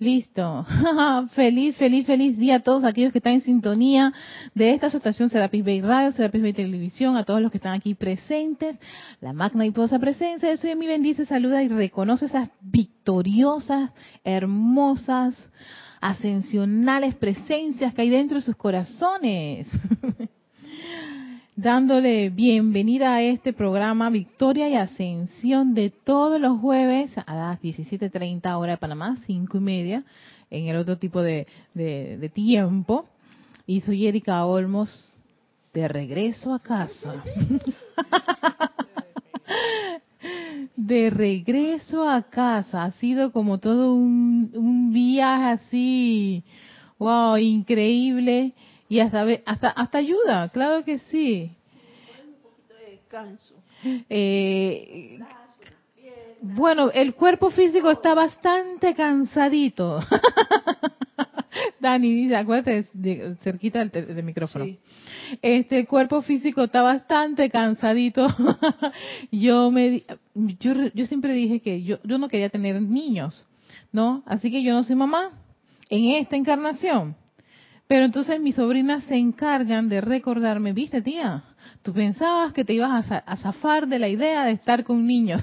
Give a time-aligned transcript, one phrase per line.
[0.00, 0.64] Listo.
[1.32, 4.12] feliz, feliz, feliz día a todos aquellos que están en sintonía
[4.54, 7.94] de esta asociación Serapis Bay Radio, Serapis Bay Televisión, a todos los que están aquí
[7.94, 8.78] presentes.
[9.20, 13.90] La magna y posa presencia de Soy mi bendice, saluda y reconoce esas victoriosas,
[14.22, 15.34] hermosas,
[16.00, 19.66] ascensionales presencias que hay dentro de sus corazones.
[21.58, 28.56] dándole bienvenida a este programa Victoria y Ascensión de todos los jueves a las 17.30
[28.56, 30.04] hora de Panamá, 5 y media,
[30.50, 33.06] en el otro tipo de, de, tiempo.
[33.66, 35.12] Y soy Erika Olmos,
[35.74, 37.24] de regreso a casa.
[40.76, 42.84] de regreso a casa.
[42.84, 46.44] Ha sido como todo un, un viaje así,
[47.00, 48.54] wow, increíble
[48.88, 51.50] y hasta, hasta, hasta ayuda, claro que sí.
[54.10, 55.18] Eh,
[56.40, 60.00] bueno, el cuerpo físico está bastante cansadito.
[61.80, 62.84] Dani dice, acuérdate,
[63.42, 64.66] cerquita del, micrófono.
[65.42, 68.26] Este, el cuerpo físico está bastante cansadito.
[69.32, 73.46] yo me, yo, yo siempre dije que yo, yo no quería tener niños,
[73.92, 74.22] ¿no?
[74.26, 75.32] Así que yo no soy mamá
[75.88, 77.16] en esta encarnación.
[77.88, 81.42] Pero entonces mis sobrinas se encargan de recordarme, viste tía,
[81.82, 85.42] tú pensabas que te ibas a, zafar de la idea de estar con niños.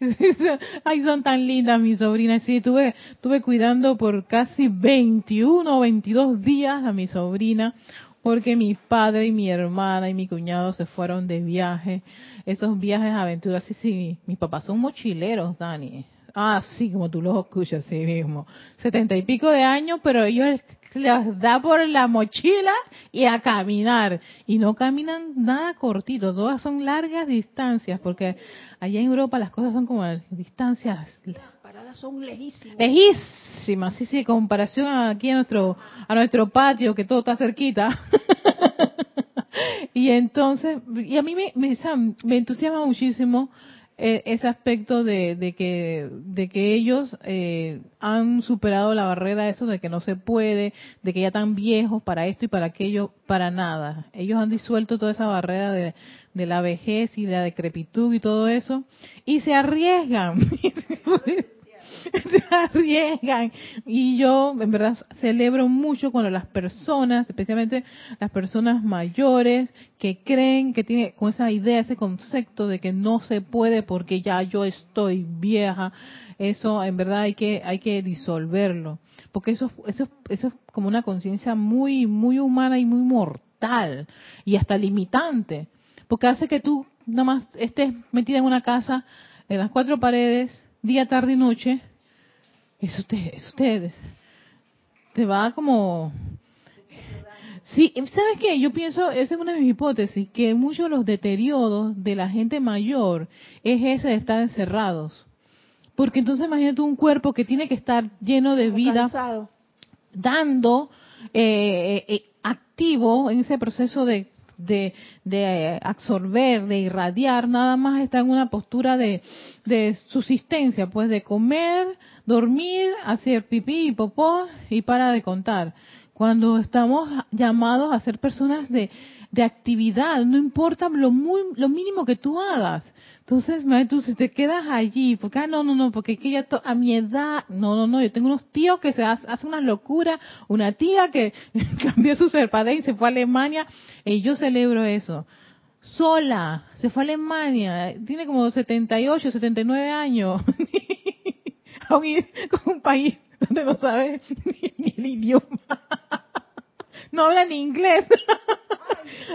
[0.84, 2.44] Ay, son tan lindas mis sobrinas.
[2.44, 7.74] Sí, tuve, tuve cuidando por casi 21 o 22 días a mi sobrina,
[8.22, 12.02] porque mi padre y mi hermana y mi cuñado se fueron de viaje.
[12.46, 16.04] Esos viajes aventuras, sí, sí, mis papás son mochileros, Dani.
[16.34, 18.46] Ah, sí, como tú lo escuchas, sí mismo.
[18.78, 20.60] Setenta y pico de años, pero ellos
[20.94, 22.72] les da por la mochila
[23.10, 24.20] y a caminar.
[24.46, 28.36] Y no caminan nada cortito, todas son largas distancias, porque
[28.80, 31.20] allá en Europa las cosas son como distancias.
[31.24, 32.78] Las paradas son lejísimas.
[32.78, 35.76] Lejísimas, sí, sí, en comparación aquí a nuestro,
[36.08, 38.00] a nuestro patio, que todo está cerquita.
[39.94, 41.76] y entonces, y a mí me, me,
[42.24, 43.50] me entusiasma muchísimo
[43.98, 49.88] ese aspecto de, que, de que ellos eh, han superado la barrera eso de que
[49.88, 50.72] no se puede,
[51.02, 54.06] de que ya están viejos para esto y para aquello, para nada.
[54.12, 55.94] Ellos han disuelto toda esa barrera de,
[56.34, 58.84] de la vejez y la decrepitud y todo eso
[59.24, 60.38] y se arriesgan.
[62.30, 63.52] se arriesgan.
[63.86, 67.84] Y yo, en verdad, celebro mucho cuando las personas, especialmente
[68.18, 73.20] las personas mayores, que creen que tiene con esa idea, ese concepto de que no
[73.20, 75.92] se puede porque ya yo estoy vieja,
[76.38, 78.98] eso en verdad hay que hay que disolverlo,
[79.30, 84.08] porque eso eso eso es como una conciencia muy muy humana y muy mortal
[84.44, 85.68] y hasta limitante,
[86.08, 89.04] porque hace que tú nada más estés metida en una casa
[89.48, 91.80] en las cuatro paredes día, tarde y noche
[92.82, 93.94] eso usted, ustedes.
[95.14, 96.12] Te va como...
[97.62, 98.58] Sí, ¿sabes qué?
[98.58, 102.28] Yo pienso, esa es una de mis hipótesis, que muchos de los deterioros de la
[102.28, 103.28] gente mayor
[103.62, 105.26] es ese de estar encerrados.
[105.94, 109.08] Porque entonces imagínate un cuerpo que tiene que estar lleno de vida,
[110.12, 110.90] dando,
[111.32, 118.20] eh, eh, activo en ese proceso de de, de, absorber, de irradiar, nada más está
[118.20, 119.22] en una postura de,
[119.64, 121.86] de subsistencia, pues de comer,
[122.26, 125.74] dormir, hacer pipí y popó y para de contar.
[126.14, 128.90] Cuando estamos llamados a ser personas de,
[129.32, 132.84] de actividad, no importa lo, muy, lo mínimo que tú hagas.
[133.20, 136.74] Entonces, tú si te quedas allí, porque, ah, no, no, no, porque que ya a
[136.74, 140.20] mi edad, no, no, no, yo tengo unos tíos que se hacen hace una locura,
[140.48, 141.32] una tía que
[141.82, 143.66] cambió su serpadé y se fue a Alemania,
[144.04, 145.26] y yo celebro eso.
[145.80, 150.42] Sola, se fue a Alemania, tiene como 78, 79 años.
[151.88, 154.20] con un país donde no sabe
[154.78, 155.48] ni, el idioma.
[157.12, 158.06] No habla ni inglés.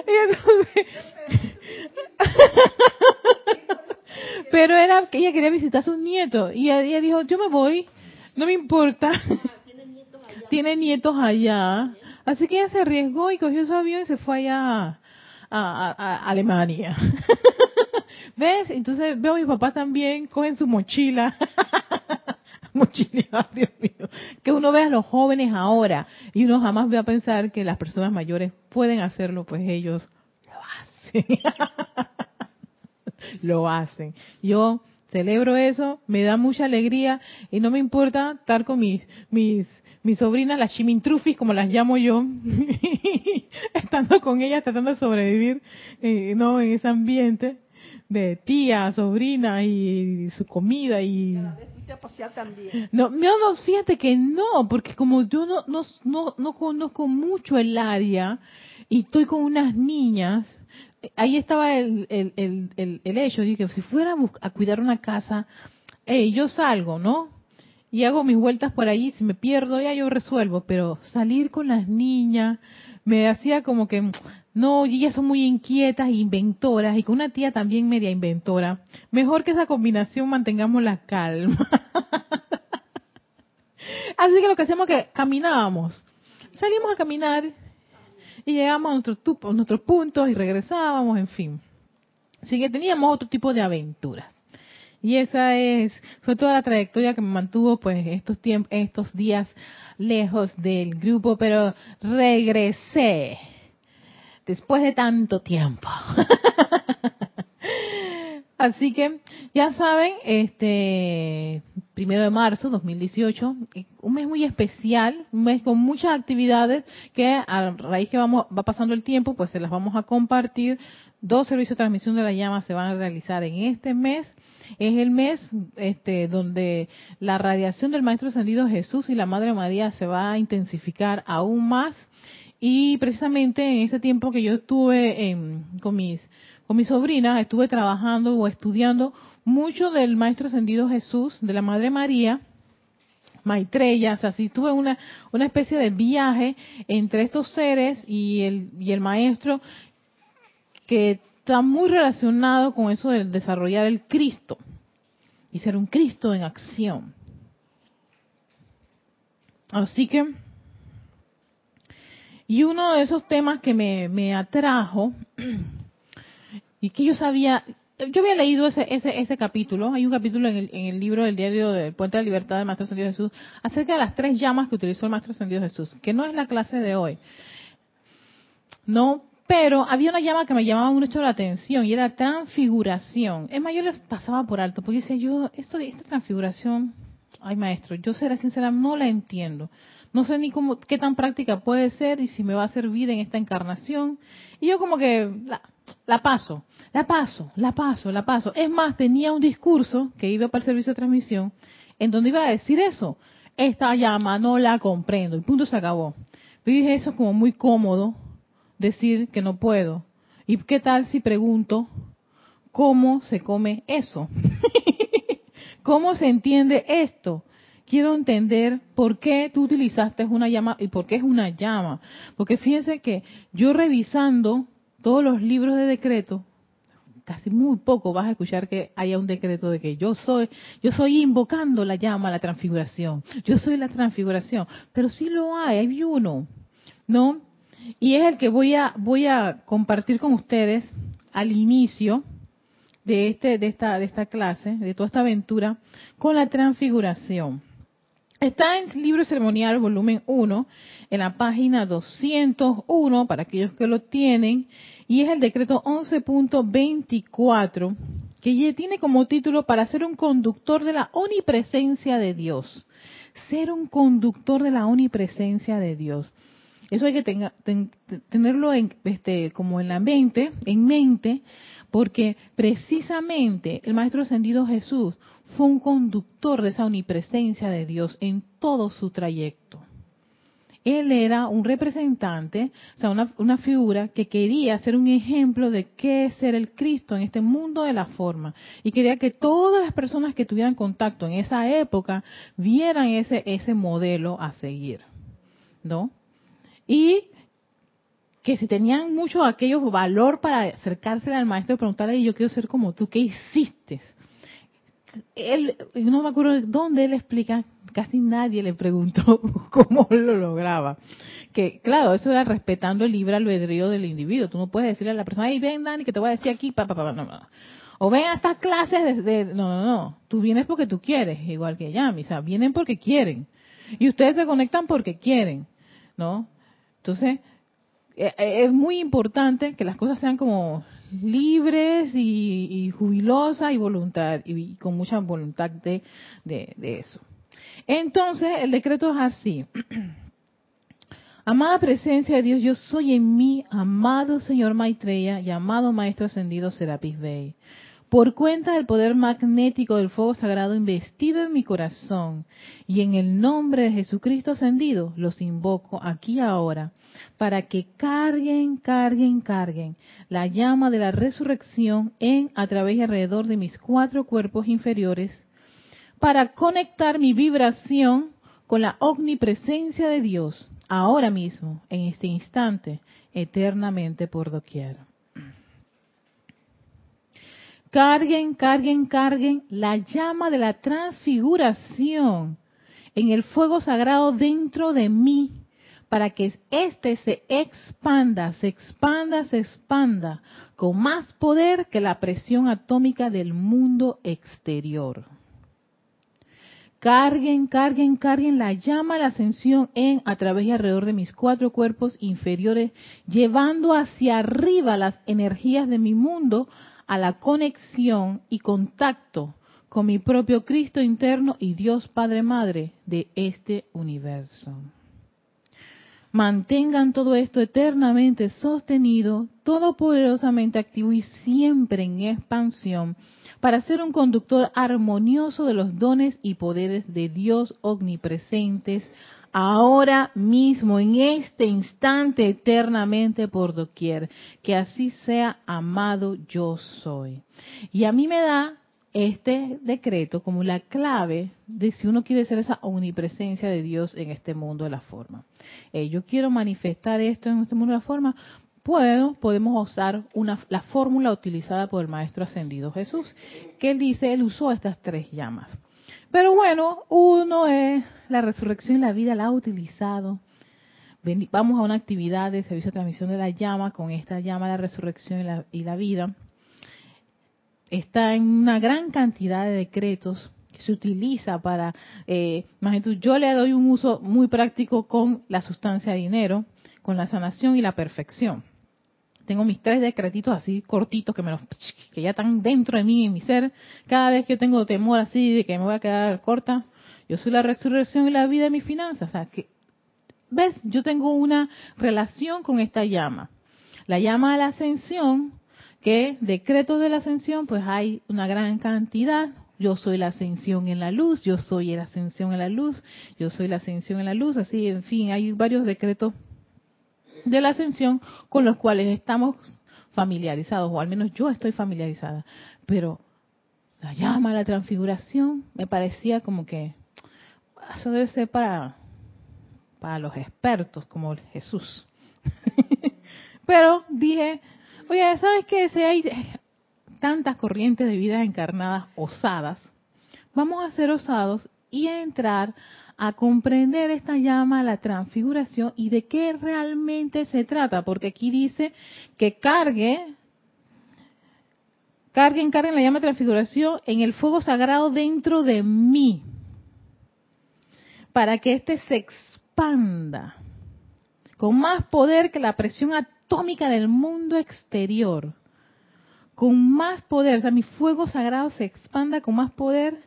[4.52, 7.88] pero era que ella quería visitar a sus nietos y ella dijo, yo me voy,
[8.36, 9.12] no me importa.
[10.50, 11.94] Tiene nietos allá.
[12.26, 15.00] Así que ella se arriesgó y cogió su avión y se fue allá
[15.50, 16.96] a, a Alemania.
[18.36, 18.70] ¿Ves?
[18.70, 21.36] Entonces veo a mis papás también, cogen su mochila
[22.78, 24.10] mochila, Dios mío.
[24.44, 27.78] Que uno vea a los jóvenes ahora y uno jamás ve a pensar que las
[27.78, 30.08] personas mayores pueden hacerlo, pues ellos
[30.46, 31.40] lo hacen.
[33.42, 34.14] lo hacen.
[34.42, 37.22] Yo celebro eso, me da mucha alegría
[37.52, 39.68] y no me importa estar con mis, mis,
[40.04, 42.26] mis sobrinas, las chimintrufis, como las llamo yo,
[43.74, 45.62] estando con ellas, tratando de sobrevivir
[46.02, 47.58] eh, no en ese ambiente
[48.10, 51.38] de tía, sobrina y su comida y
[51.94, 52.90] a pasear también.
[52.92, 57.78] No, no, fíjate que no, porque como yo no, no, no, no conozco mucho el
[57.78, 58.40] área
[58.90, 60.48] y estoy con unas niñas,
[61.16, 62.34] ahí estaba el, el,
[62.76, 65.48] el, el, hecho, dije, si fuera a, cuidar una casa,
[66.06, 67.30] hey, yo salgo, ¿no?
[67.92, 71.70] Y hago mis vueltas por ahí, si me pierdo ya yo resuelvo, pero salir con
[71.70, 72.60] las niñas
[73.06, 74.12] me hacía como que,
[74.58, 78.80] no, y ellas son muy inquietas, inventoras, y con una tía también media inventora.
[79.12, 81.70] Mejor que esa combinación mantengamos la calma.
[84.18, 86.04] Así que lo que hacemos es que caminábamos.
[86.56, 87.44] Salimos a caminar
[88.46, 89.20] y llegamos a nuestros,
[89.54, 91.62] nuestros puntos y regresábamos, en fin.
[92.42, 94.36] Así que teníamos otro tipo de aventuras.
[95.04, 99.48] Y esa es, fue toda la trayectoria que me mantuvo pues estos tiempos, estos días
[100.00, 103.38] lejos del grupo, pero regresé
[104.48, 105.88] después de tanto tiempo.
[108.58, 109.20] Así que
[109.54, 111.62] ya saben, este
[111.94, 113.56] primero de marzo 2018,
[114.02, 116.84] un mes muy especial, un mes con muchas actividades
[117.14, 120.80] que a raíz que vamos va pasando el tiempo, pues se las vamos a compartir.
[121.22, 124.36] Dos servicios de transmisión de la llama se van a realizar en este mes.
[124.78, 126.90] Es el mes este, donde
[127.20, 131.68] la radiación del Maestro Ascendido Jesús y la Madre María se va a intensificar aún
[131.68, 131.96] más.
[132.60, 135.36] Y precisamente en ese tiempo que yo estuve
[135.82, 136.28] con mis
[136.68, 139.14] con mi sobrina, estuve trabajando o estudiando
[139.46, 142.42] mucho del Maestro Ascendido Jesús, de la Madre María,
[143.46, 144.98] Maitreya, así tuve una,
[145.32, 146.58] una especie de viaje
[146.90, 149.62] entre estos seres y el, y el Maestro
[150.86, 154.58] que está muy relacionado con eso de desarrollar el Cristo
[155.54, 157.14] y ser un Cristo en acción.
[159.72, 160.34] Así que,
[162.48, 165.14] y uno de esos temas que me, me atrajo
[166.82, 167.64] y que yo sabía,
[168.00, 171.26] yo había leído ese, ese, ese capítulo, hay un capítulo en el, en el libro
[171.26, 174.40] del diario del Puente de la Libertad del Maestro Ascendido Jesús, acerca de las tres
[174.40, 177.18] llamas que utilizó el Maestro Ascendido Jesús, que no es la clase de hoy.
[178.86, 183.48] No, pero había una llama que me llamaba mucho la atención y era transfiguración.
[183.50, 186.94] Es más, yo les pasaba por alto, porque decía yo, esto, esta transfiguración,
[187.42, 189.70] ay maestro, yo seré sincera, no la entiendo.
[190.18, 193.08] No sé ni cómo, qué tan práctica puede ser y si me va a servir
[193.12, 194.18] en esta encarnación.
[194.60, 195.32] Y yo como que,
[196.08, 198.52] la paso, la paso, la paso, la paso.
[198.56, 201.54] Es más, tenía un discurso que iba para el servicio de transmisión
[202.00, 203.20] en donde iba a decir eso.
[203.58, 205.36] Esta llama no la comprendo.
[205.36, 206.16] El punto se acabó.
[206.64, 208.16] Pero dije eso como muy cómodo
[208.80, 210.04] decir que no puedo.
[210.48, 211.90] ¿Y qué tal si pregunto
[212.72, 214.30] cómo se come eso?
[215.84, 217.44] ¿Cómo se entiende esto?
[217.88, 222.02] Quiero entender por qué tú utilizaste una llama y por qué es una llama.
[222.36, 223.24] Porque fíjense que
[223.54, 224.68] yo revisando
[225.02, 226.44] todos los libros de decreto,
[227.24, 230.50] casi muy poco vas a escuchar que haya un decreto de que yo soy,
[230.84, 235.78] yo soy invocando la llama, la transfiguración, yo soy la transfiguración, pero sí lo hay,
[235.78, 236.46] hay uno,
[237.08, 237.42] ¿no?
[238.00, 240.90] Y es el que voy a, voy a compartir con ustedes
[241.32, 242.24] al inicio
[243.06, 245.78] de este, de esta, de esta clase, de toda esta aventura,
[246.18, 247.62] con la transfiguración.
[248.40, 250.68] Está en libro ceremonial, volumen 1,
[251.10, 254.68] en la página 201, para aquellos que lo tienen,
[255.08, 257.98] y es el decreto 11.24,
[258.40, 262.86] que tiene como título para ser un conductor de la omnipresencia de Dios.
[263.50, 266.32] Ser un conductor de la omnipresencia de Dios.
[266.92, 267.24] Eso hay que
[268.30, 271.42] tenerlo en, este, como en la mente, en mente,
[271.90, 275.16] porque precisamente el Maestro Ascendido Jesús
[275.56, 279.80] fue un conductor de esa omnipresencia de Dios en todo su trayecto.
[280.84, 286.26] Él era un representante, o sea, una, figura que quería ser un ejemplo de qué
[286.26, 288.56] es ser el Cristo en este mundo de la forma.
[288.84, 292.24] Y quería que todas las personas que tuvieran contacto en esa época
[292.56, 295.02] vieran ese, ese modelo a seguir.
[295.84, 296.10] ¿No?
[296.88, 297.24] Y
[298.42, 302.70] que si tenían mucho aquellos valor para acercarse al maestro y preguntarle, yo quiero ser
[302.70, 304.00] como tú, ¿qué hiciste?
[305.36, 310.98] Él, no me acuerdo dónde él explica, casi nadie le preguntó cómo lo lograba.
[311.54, 314.50] Que claro, eso era respetando el libre albedrío del individuo.
[314.50, 316.52] Tú no puedes decirle a la persona, hey, ven Dani, que te voy a decir
[316.52, 317.42] aquí, pa, pa, pa, no, no.
[318.00, 320.18] O ven a estas clases de, no, no, no.
[320.28, 323.48] Tú vienes porque tú quieres, igual que Yami, o vienen porque quieren.
[323.98, 325.66] Y ustedes se conectan porque quieren,
[326.16, 326.48] ¿no?
[326.98, 327.40] Entonces,
[328.16, 334.42] eh, eh, es muy importante que las cosas sean como libres y, jubilosas y voluntad
[334.46, 336.02] y con mucha voluntad de,
[336.44, 337.20] de, eso.
[337.86, 339.66] Entonces, el decreto es así.
[341.46, 346.72] Amada presencia de Dios, yo soy en mí, amado Señor Maitreya y amado Maestro Ascendido
[346.72, 347.56] Serapis Bey.
[348.10, 352.46] por cuenta del poder magnético del fuego sagrado investido en mi corazón,
[352.86, 356.92] y en el nombre de Jesucristo ascendido, los invoco aquí ahora,
[357.38, 359.96] para que carguen, carguen, carguen
[360.30, 365.46] la llama de la resurrección en, a través y alrededor de mis cuatro cuerpos inferiores,
[366.20, 368.32] para conectar mi vibración
[368.66, 373.02] con la omnipresencia de Dios, ahora mismo, en este instante,
[373.34, 374.98] eternamente por doquier.
[377.92, 382.58] Carguen, carguen, carguen la llama de la transfiguración
[383.16, 385.52] en el fuego sagrado dentro de mí,
[386.10, 390.42] para que éste se expanda, se expanda, se expanda
[390.76, 395.26] con más poder que la presión atómica del mundo exterior.
[397.00, 401.32] Carguen, carguen, carguen la llama de la ascensión en, a través y alrededor de mis
[401.32, 402.92] cuatro cuerpos inferiores,
[403.28, 406.68] llevando hacia arriba las energías de mi mundo
[407.06, 409.54] a la conexión y contacto
[409.90, 414.74] con mi propio Cristo interno y Dios Padre Madre de este universo.
[416.38, 423.16] Mantengan todo esto eternamente sostenido, todopoderosamente activo y siempre en expansión
[423.60, 429.04] para ser un conductor armonioso de los dones y poderes de Dios omnipresentes,
[429.52, 434.30] ahora mismo, en este instante, eternamente por doquier.
[434.62, 437.42] Que así sea, amado yo soy.
[437.92, 438.76] Y a mí me da
[439.14, 444.32] este decreto como la clave de si uno quiere ser esa omnipresencia de Dios en
[444.32, 445.44] este mundo de la forma.
[445.94, 448.36] Eh, yo quiero manifestar esto en este mundo de la forma,
[448.84, 453.36] puedo, podemos usar una, la fórmula utilizada por el Maestro Ascendido Jesús,
[453.80, 455.78] que él dice, él usó estas tres llamas.
[456.32, 460.40] Pero bueno, uno es la resurrección y la vida, la ha utilizado.
[461.52, 464.78] Vamos a una actividad de servicio de transmisión de la llama, con esta llama la
[464.78, 466.34] resurrección y la, y la vida.
[467.90, 471.94] Está en una gran cantidad de decretos que se utiliza para,
[472.28, 472.66] eh,
[473.20, 476.66] yo le doy un uso muy práctico con la sustancia de dinero,
[477.02, 478.64] con la sanación y la perfección
[479.48, 481.62] tengo mis tres decretitos así cortitos que me los
[482.12, 483.72] que ya están dentro de mí en mi ser.
[484.06, 486.86] Cada vez que yo tengo temor así de que me voy a quedar corta,
[487.30, 489.30] yo soy la resurrección y la vida de mis finanzas.
[489.30, 489.68] O sea, que
[490.50, 493.50] ves, yo tengo una relación con esta llama.
[494.06, 495.54] La llama de la ascensión,
[496.02, 499.50] que decretos de la ascensión, pues hay una gran cantidad.
[499.80, 503.04] Yo soy la ascensión en la luz, yo soy la ascensión en la luz,
[503.38, 506.34] yo soy la ascensión en la luz, así, en fin, hay varios decretos
[507.46, 509.56] de la ascensión con los cuales estamos
[510.14, 512.44] familiarizados, o al menos yo estoy familiarizada.
[512.88, 513.20] Pero
[514.02, 516.96] la llama, la transfiguración, me parecía como que
[517.96, 518.98] eso debe ser para,
[520.00, 522.08] para los expertos como Jesús.
[523.66, 524.62] Pero dije,
[525.10, 525.90] oye, ¿sabes qué?
[525.90, 526.24] Si hay
[527.20, 529.80] tantas corrientes de vida encarnadas osadas,
[530.54, 532.74] vamos a ser osados y a entrar
[533.18, 538.94] a comprender esta llama, la transfiguración y de qué realmente se trata, porque aquí dice
[539.38, 540.36] que cargue,
[542.32, 546.44] carguen, carguen la llama de transfiguración en el fuego sagrado dentro de mí,
[548.34, 550.58] para que éste se expanda
[551.58, 553.14] con más poder que la presión
[553.50, 555.54] del mundo exterior,
[556.56, 560.24] con más poder, o sea, mi fuego sagrado se expanda con más poder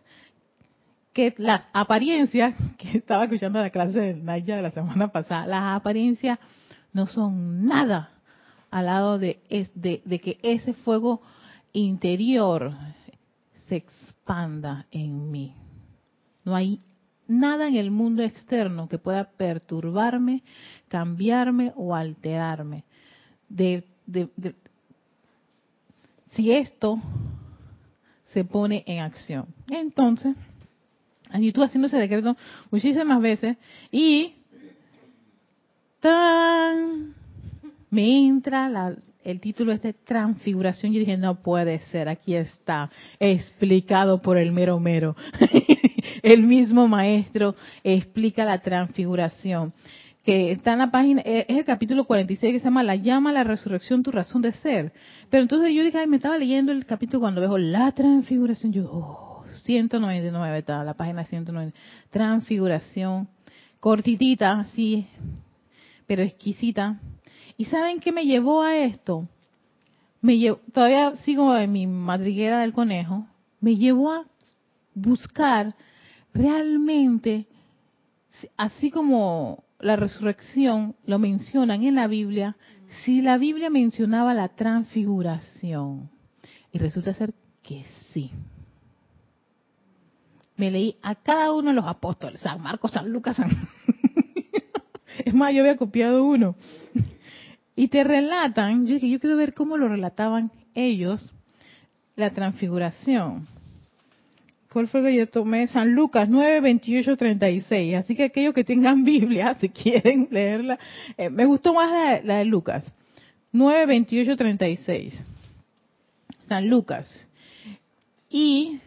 [1.12, 5.76] que las apariencias, que estaba escuchando la clase de Naya de la semana pasada, las
[5.76, 6.38] apariencias
[6.92, 8.10] no son nada
[8.70, 9.40] al lado de,
[9.74, 11.22] de, de que ese fuego
[11.72, 12.72] interior
[13.66, 15.54] se expanda en mí.
[16.44, 16.80] No hay
[17.26, 20.42] nada en el mundo externo que pueda perturbarme,
[20.88, 22.84] cambiarme o alterarme.
[23.50, 24.28] De, de,
[26.32, 26.98] si esto
[28.26, 29.46] se pone en acción.
[29.68, 30.34] Entonces,
[31.34, 32.36] y estuve haciendo ese decreto
[32.70, 33.56] muchísimas veces
[33.90, 34.34] y
[36.00, 37.14] tan
[37.90, 40.92] me entra el título este transfiguración.
[40.92, 45.16] Yo dije, no puede ser, aquí está, explicado por el mero mero.
[46.22, 47.54] el mismo maestro
[47.84, 49.72] explica la transfiguración.
[50.24, 53.42] Que está en la página, es el capítulo 46 que se llama La llama, la
[53.42, 54.92] resurrección, tu razón de ser.
[55.30, 58.72] Pero entonces yo dije, ay, me estaba leyendo el capítulo cuando veo la transfiguración.
[58.72, 61.72] Yo, oh, 199, está la página 199.
[62.10, 63.28] Transfiguración,
[63.80, 65.06] cortitita, sí,
[66.06, 67.00] pero exquisita.
[67.56, 69.28] ¿Y saben qué me llevó a esto?
[70.20, 73.26] Me llevó, todavía sigo en mi madriguera del conejo.
[73.60, 74.26] Me llevó a
[74.94, 75.74] buscar
[76.34, 77.46] realmente,
[78.56, 82.56] así como la resurrección lo mencionan en la Biblia,
[83.04, 86.10] si la Biblia mencionaba la transfiguración.
[86.72, 88.30] Y resulta ser que sí.
[90.56, 93.50] Me leí a cada uno de los apóstoles, San Marcos, San Lucas, San...
[95.24, 96.54] es más, yo había copiado uno.
[97.74, 101.32] Y te relatan, yo yo quiero ver cómo lo relataban ellos,
[102.16, 103.46] la transfiguración.
[104.72, 105.66] ¿Cuál fue que yo tomé?
[105.66, 107.96] San Lucas 9, 28, 36.
[107.96, 110.78] Así que aquellos que tengan Biblia, si quieren leerla,
[111.16, 112.84] eh, me gustó más la, de Lucas.
[113.52, 115.24] 9, 28, 36.
[116.48, 117.08] San Lucas.
[118.28, 118.78] Y,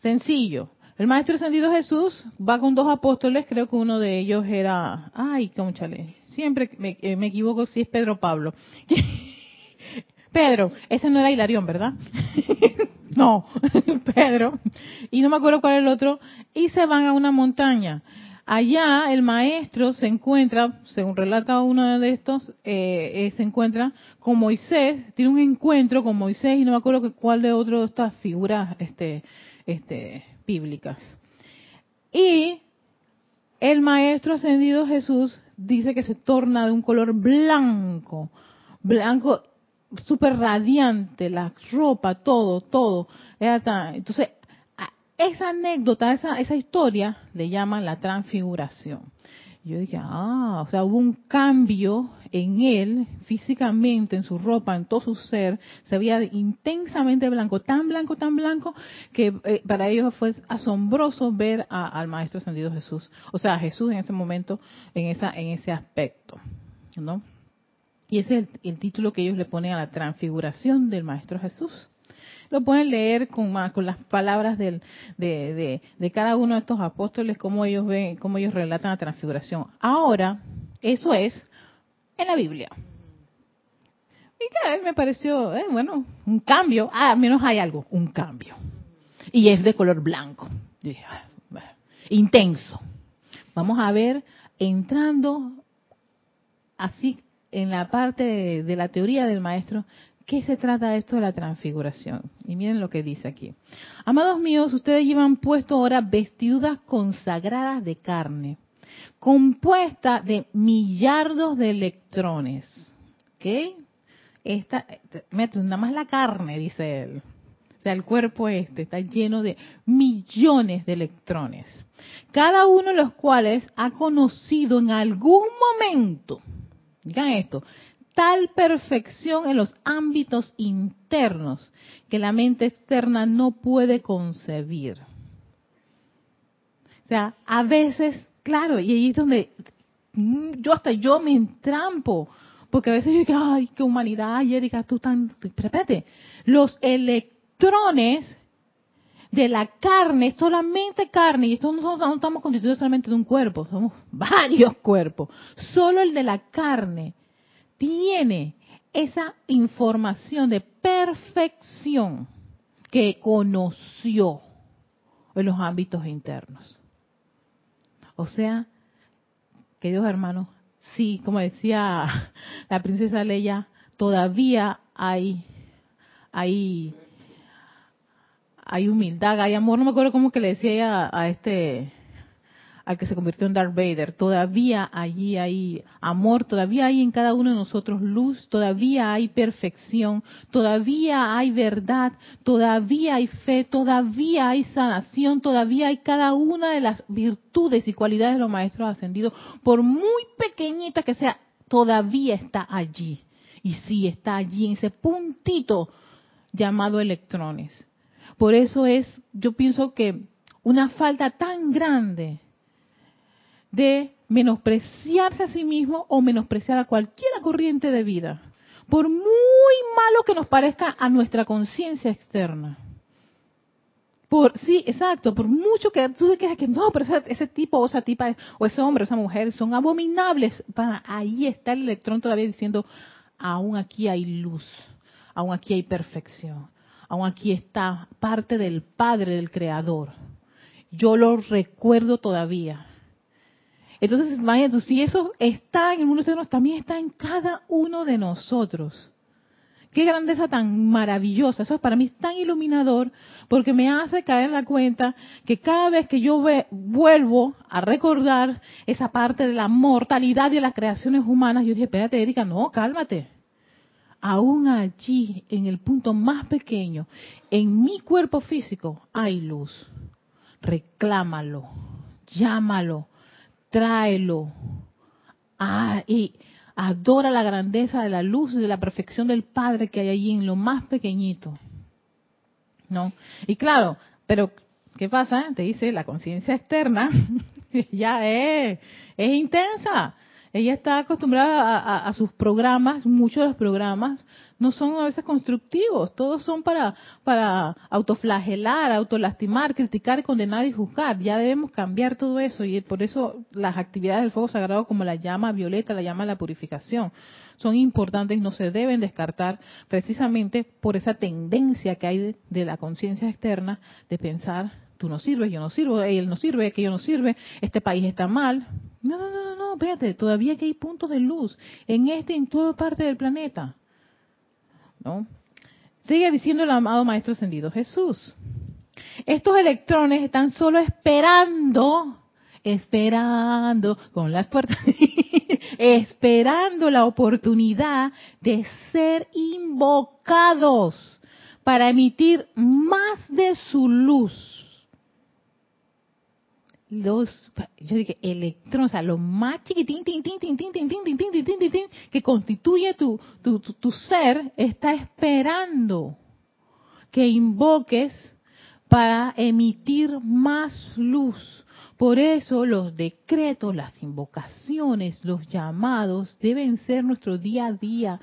[0.00, 5.10] sencillo, el Maestro Ascendido Jesús va con dos apóstoles, creo que uno de ellos era,
[5.12, 8.54] ay, chale, siempre me, eh, me equivoco si es Pedro Pablo.
[10.34, 11.92] Pedro, ese no era Hilarión, ¿verdad?
[13.16, 13.46] no,
[14.14, 14.58] Pedro.
[15.12, 16.18] Y no me acuerdo cuál es el otro.
[16.52, 18.02] Y se van a una montaña.
[18.44, 24.36] Allá el maestro se encuentra, según relata uno de estos, eh, eh, se encuentra con
[24.36, 28.14] Moisés, tiene un encuentro con Moisés y no me acuerdo cuál de otro de estas
[28.16, 29.22] figuras este,
[29.64, 30.98] este, bíblicas.
[32.12, 32.60] Y
[33.60, 38.30] el maestro ascendido Jesús dice que se torna de un color blanco,
[38.82, 39.42] blanco
[40.02, 43.08] súper radiante, la ropa, todo, todo.
[43.38, 44.30] Entonces,
[45.16, 49.12] esa anécdota, esa, esa historia, le llaman la transfiguración.
[49.64, 54.84] Yo dije, ah, o sea, hubo un cambio en él, físicamente, en su ropa, en
[54.84, 58.74] todo su ser, se veía intensamente blanco, tan blanco, tan blanco,
[59.12, 63.90] que eh, para ellos fue asombroso ver al Maestro Ascendido Jesús, o sea, a Jesús
[63.90, 64.60] en ese momento,
[64.94, 66.38] en, esa, en ese aspecto,
[66.96, 67.22] ¿no?
[68.14, 71.88] Y ese es el, título que ellos le ponen a la transfiguración del Maestro Jesús.
[72.48, 75.80] Lo pueden leer con, con las palabras de,
[76.14, 79.66] cada uno de estos apóstoles, cómo ellos ven, cómo ellos relatan la transfiguración.
[79.80, 80.40] Ahora,
[80.80, 81.44] eso es
[82.16, 82.68] en la Biblia.
[84.38, 84.44] Y
[84.78, 86.90] que me pareció, eh, bueno, un cambio.
[86.92, 88.54] Ah, al menos hay algo, un cambio.
[89.32, 90.48] Y es de color blanco.
[91.08, 91.24] Ah,
[92.10, 92.80] intenso.
[93.56, 94.22] Vamos a ver,
[94.60, 95.50] entrando
[96.78, 97.23] así
[97.54, 99.84] en la parte de, la teoría del maestro,
[100.26, 102.22] ¿qué se trata esto de la transfiguración?
[102.44, 103.54] Y miren lo que dice aquí.
[104.04, 108.58] Amados míos, ustedes llevan puesto ahora vestiduras consagradas de carne,
[109.20, 112.92] compuesta de millardos de electrones.
[113.36, 113.46] ¿Ok?
[114.42, 114.84] Esta,
[115.30, 117.22] nada más la carne, dice él.
[117.78, 121.68] O sea, el cuerpo este está lleno de millones de electrones.
[122.32, 125.44] Cada uno de los cuales ha conocido en algún
[125.80, 126.40] momento
[127.04, 127.62] Digan esto,
[128.14, 131.70] tal perfección en los ámbitos internos
[132.08, 134.98] que la mente externa no puede concebir.
[137.04, 139.50] O sea, a veces, claro, y ahí es donde
[140.14, 142.28] mm, yo hasta yo me entrampo,
[142.70, 146.06] porque a veces yo digo, ay, qué humanidad, Erika, tú tan, espérate,
[146.44, 148.24] los electrones
[149.34, 153.66] de la carne, solamente carne, y esto no, no, estamos constituidos solamente de un cuerpo,
[153.66, 155.28] somos varios cuerpos,
[155.72, 157.14] solo el de la carne
[157.76, 158.54] tiene
[158.92, 162.28] esa información de perfección
[162.90, 164.40] que conoció
[165.34, 166.78] en los ámbitos internos.
[168.14, 168.66] O sea,
[169.80, 170.46] queridos hermanos,
[170.94, 172.32] sí, como decía
[172.70, 173.66] la princesa Leia,
[173.96, 175.44] todavía hay,
[176.30, 176.94] hay
[178.64, 181.92] hay humildad, hay amor, no me acuerdo cómo que le decía ella a, este
[182.84, 187.32] al que se convirtió en Darth Vader, todavía allí hay amor, todavía hay en cada
[187.32, 194.64] uno de nosotros luz, todavía hay perfección, todavía hay verdad, todavía hay fe, todavía hay
[194.64, 199.82] sanación, todavía hay cada una de las virtudes y cualidades de los maestros ascendidos, por
[199.82, 203.22] muy pequeñita que sea, todavía está allí.
[203.62, 205.88] Y sí, está allí en ese puntito
[206.52, 207.88] llamado electrones.
[208.36, 210.22] Por eso es, yo pienso que
[210.62, 212.40] una falta tan grande
[213.70, 218.42] de menospreciarse a sí mismo o menospreciar a cualquier corriente de vida,
[218.88, 219.20] por muy
[219.96, 222.78] malo que nos parezca a nuestra conciencia externa.
[224.28, 227.86] Por, sí, exacto, por mucho que tú te quejas que no, pero ese, tipo o
[227.86, 230.64] esa tipa o ese hombre esa mujer son abominables,
[231.04, 232.84] ahí está el electrón todavía diciendo,
[233.38, 234.64] aún aquí hay luz,
[235.34, 236.68] aún aquí hay perfección,
[237.08, 240.12] aún aquí está parte del Padre, del Creador.
[240.90, 242.86] Yo lo recuerdo todavía.
[244.00, 248.18] Entonces, imagínate, si eso está en el mundo externo, también está en cada uno de
[248.18, 249.10] nosotros.
[249.94, 251.62] Qué grandeza tan maravillosa.
[251.62, 253.12] Eso para mí es tan iluminador
[253.48, 255.14] porque me hace caer la cuenta
[255.44, 260.74] que cada vez que yo vuelvo a recordar esa parte de la mortalidad de las
[260.74, 263.28] creaciones humanas, yo dije, espérate, Erika, no, cálmate.
[264.24, 267.06] Aún allí, en el punto más pequeño,
[267.50, 269.70] en mi cuerpo físico, hay luz.
[270.62, 271.68] Reclámalo,
[272.28, 273.06] llámalo,
[273.68, 274.50] tráelo.
[275.58, 276.32] Ah, y
[276.74, 280.46] adora la grandeza de la luz de la perfección del Padre que hay allí en
[280.46, 281.52] lo más pequeñito.
[282.88, 283.12] ¿No?
[283.46, 284.52] Y claro, pero
[284.96, 285.48] ¿qué pasa?
[285.54, 287.10] Te dice la conciencia externa,
[287.92, 288.78] ya es
[289.18, 290.14] intensa
[290.54, 294.24] ella está acostumbrada a, sus programas, muchos de los programas
[294.56, 301.18] no son a veces constructivos, todos son para, para autoflagelar, autolastimar, criticar, condenar y juzgar.
[301.18, 305.16] Ya debemos cambiar todo eso y por eso las actividades del fuego sagrado como la
[305.16, 307.10] llama violeta, la llama la purificación,
[307.56, 312.76] son importantes y no se deben descartar precisamente por esa tendencia que hay de la
[312.76, 316.98] conciencia externa de pensar tú no sirves, yo no sirvo, él no sirve, aquello no
[316.98, 318.66] sirve, este país está mal.
[319.02, 322.36] No, no, no, no, no, espérate, todavía que hay puntos de luz en este y
[322.36, 323.76] en toda parte del planeta.
[325.04, 325.26] ¿No?
[326.04, 328.34] Sigue diciendo el amado Maestro Ascendido, Jesús.
[329.26, 332.18] Estos electrones están solo esperando,
[332.62, 334.78] esperando con las puertas,
[335.78, 341.20] esperando la oportunidad de ser invocados
[341.62, 344.63] para emitir más de su luz
[347.02, 350.04] los, yo dije, electrones, o sea, lo más chiquitín,
[352.10, 356.16] que constituye tu, tu, tu ser, está esperando
[357.10, 358.12] que invoques
[358.88, 361.64] para emitir más luz.
[361.96, 368.20] Por eso los decretos, las invocaciones, los llamados deben ser nuestro día a día,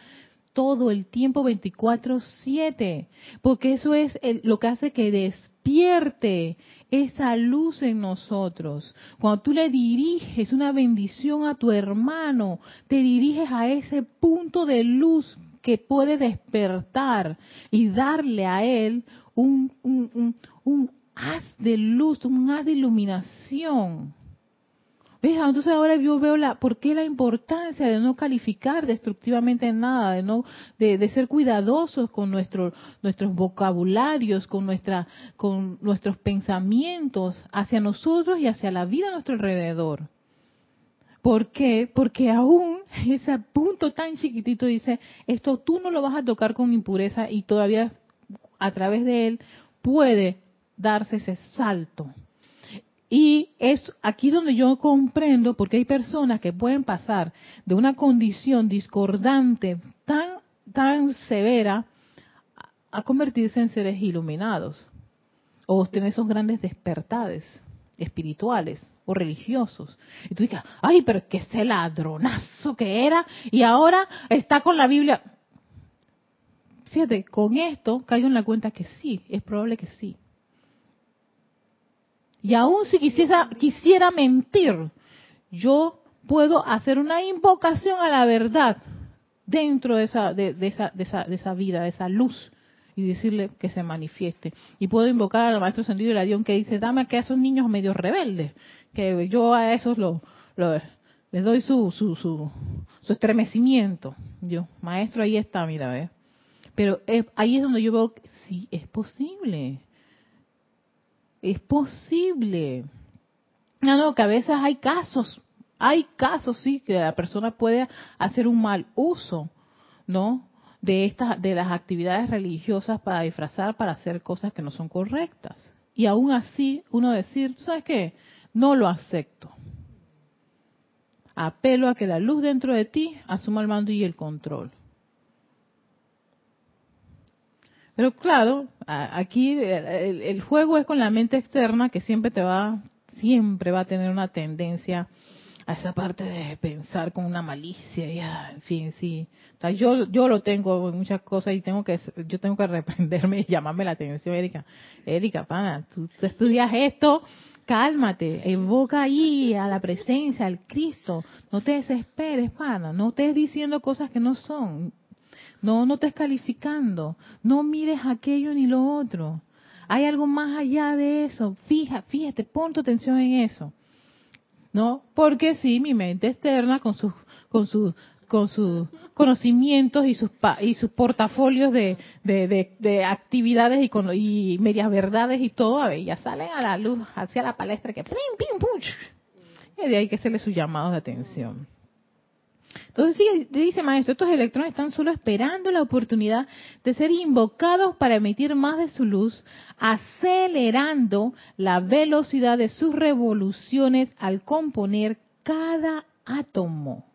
[0.54, 3.08] todo el tiempo 24/7,
[3.42, 6.58] porque eso es lo que hace que despierte
[6.92, 8.94] esa luz en nosotros.
[9.20, 14.84] Cuando tú le diriges una bendición a tu hermano, te diriges a ese punto de
[14.84, 17.38] luz que puede despertar
[17.72, 19.04] y darle a él
[19.36, 24.14] un, un, un haz de luz, un haz de iluminación.
[25.24, 30.24] Entonces ahora yo veo la, por qué la importancia de no calificar destructivamente nada, de
[30.24, 30.44] no,
[30.80, 38.48] de, ser cuidadosos con nuestro, nuestros vocabularios, con nuestra, con nuestros pensamientos hacia nosotros y
[38.48, 40.10] hacia la vida a nuestro alrededor.
[41.22, 41.90] ¿Por qué?
[41.94, 46.74] Porque aún ese punto tan chiquitito dice, esto tú no lo vas a tocar con
[46.74, 47.92] impureza y todavía
[48.58, 49.40] a través de él
[49.84, 50.40] puede
[50.78, 52.12] darse ese salto
[53.14, 57.34] y es aquí donde yo comprendo porque hay personas que pueden pasar
[57.66, 60.40] de una condición discordante tan,
[60.72, 61.86] tan severa
[62.90, 64.90] a convertirse en seres iluminados
[65.66, 67.44] o tener esos grandes despertades
[67.98, 70.00] espirituales o religiosos.
[70.30, 74.88] Y tú dices, ay, pero que ese ladronazo que era y ahora está con la
[74.88, 75.22] Biblia.
[76.86, 80.16] Fíjate, con esto caigo en la cuenta que sí, es probable que sí.
[82.42, 84.90] Y aún si quisiera, quisiera mentir,
[85.52, 88.78] yo puedo hacer una invocación a la verdad
[89.46, 92.52] dentro de esa, de, esa, de, esa, de esa vida, de esa luz,
[92.96, 94.54] y decirle que se manifieste.
[94.80, 97.94] Y puedo invocar al Maestro Sentido la Dion que dice, dame a esos niños medio
[97.94, 98.54] rebeldes,
[98.94, 100.22] que yo a esos lo,
[101.32, 102.52] les doy su, su, su,
[103.02, 104.16] su, estremecimiento.
[104.42, 106.10] Yo, Maestro, ahí está, mira, ¿ves?
[106.76, 107.02] Pero
[107.36, 109.80] ahí es donde yo veo que sí, es posible.
[111.42, 112.86] Es posible.
[113.82, 115.42] No, no, que a veces hay casos,
[115.80, 117.88] hay casos sí que la persona puede
[118.20, 119.50] hacer un mal uso,
[120.06, 120.48] ¿no?
[120.82, 125.74] De estas, de las actividades religiosas para disfrazar, para hacer cosas que no son correctas.
[125.96, 128.14] Y aún así, uno decir, ¿sabes qué?
[128.54, 129.52] No lo acepto.
[131.36, 134.72] Apelo a que la luz dentro de ti asuma el mando y el control.
[138.02, 142.82] Pero claro, aquí el, juego es con la mente externa que siempre te va,
[143.20, 145.08] siempre va a tener una tendencia
[145.68, 149.28] a esa parte de pensar con una malicia y en fin, sí.
[149.76, 153.46] yo yo lo tengo en muchas cosas y tengo que yo tengo que reprenderme y
[153.52, 154.66] llamarme la atención, Erika.
[155.06, 157.22] Erika, pana, tú, estudias esto,
[157.68, 161.24] cálmate, evoca ahí a la presencia, al Cristo.
[161.52, 164.92] No te desesperes, pana, no estés diciendo cosas que no son.
[165.62, 167.16] No, no estés calificando.
[167.44, 169.42] No mires aquello ni lo otro.
[169.88, 171.56] Hay algo más allá de eso.
[171.68, 173.74] Fija, fíjate, pon tu atención en eso.
[174.74, 175.04] ¿No?
[175.14, 177.14] Porque sí, mi mente externa con sus
[177.50, 177.94] con sus
[178.32, 184.90] con sus conocimientos y sus y sus portafolios de, de, actividades y, con, y medias
[184.90, 188.16] verdades y todo, a ver, ya salen a la luz, hacia la palestra que pim,
[188.38, 188.82] pim,
[189.78, 191.68] y de ahí que se le sus llamados de atención.
[192.88, 196.48] Entonces sí, dice maestro, estos electrones están solo esperando la oportunidad
[196.84, 199.44] de ser invocados para emitir más de su luz,
[199.78, 207.06] acelerando la velocidad de sus revoluciones al componer cada átomo.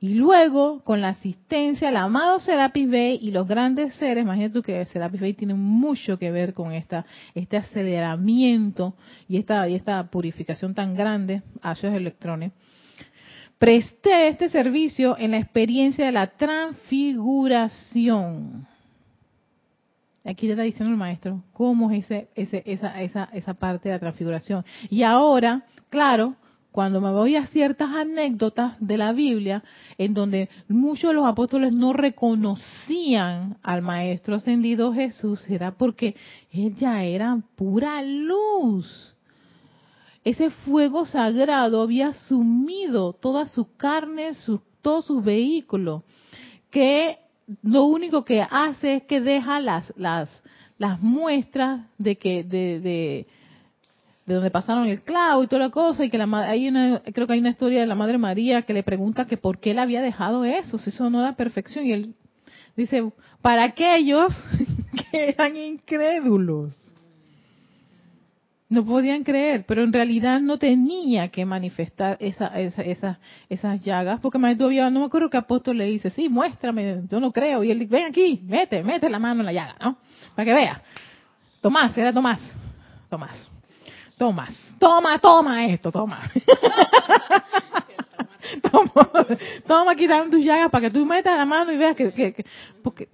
[0.00, 4.84] Y luego, con la asistencia del amado Serapis Bey y los grandes seres, imagínate que
[4.84, 8.94] Serapis Bey tiene mucho que ver con esta, este aceleramiento
[9.28, 12.52] y esta, y esta purificación tan grande a esos electrones,
[13.64, 18.66] presté este servicio en la experiencia de la transfiguración.
[20.22, 23.94] Aquí te está diciendo el maestro cómo es ese, ese, esa, esa, esa parte de
[23.94, 24.66] la transfiguración.
[24.90, 26.34] Y ahora, claro,
[26.72, 29.64] cuando me voy a ciertas anécdotas de la Biblia,
[29.96, 36.16] en donde muchos de los apóstoles no reconocían al Maestro ascendido Jesús, era porque
[36.52, 39.13] él ya era pura luz.
[40.24, 46.02] Ese fuego sagrado había sumido toda su carne, su, todo su vehículo,
[46.70, 47.18] que
[47.62, 50.42] lo único que hace es que deja las, las,
[50.78, 53.26] las muestras de que, de, de
[54.26, 57.26] de donde pasaron el clavo y toda la cosa y que la hay una creo
[57.26, 59.78] que hay una historia de la madre María que le pregunta que por qué él
[59.78, 62.14] había dejado eso si eso no era perfección y él
[62.76, 64.32] dice para aquellos
[65.12, 66.93] que eran incrédulos
[68.74, 74.38] no podían creer pero en realidad no tenía que manifestar esa, esa, esas llagas porque
[74.56, 77.78] todavía no me acuerdo qué apóstol le dice sí muéstrame yo no creo y él
[77.78, 79.98] dice ven aquí mete mete la mano en la llaga no
[80.34, 80.82] para que vea
[81.60, 82.40] Tomás era Tomás
[83.08, 83.54] Tomás
[84.16, 86.30] Toma, toma, toma esto, toma.
[88.70, 89.26] toma,
[89.66, 92.44] toma quitando tus llagas para que tú metas la mano y veas que,
[92.82, 93.08] porque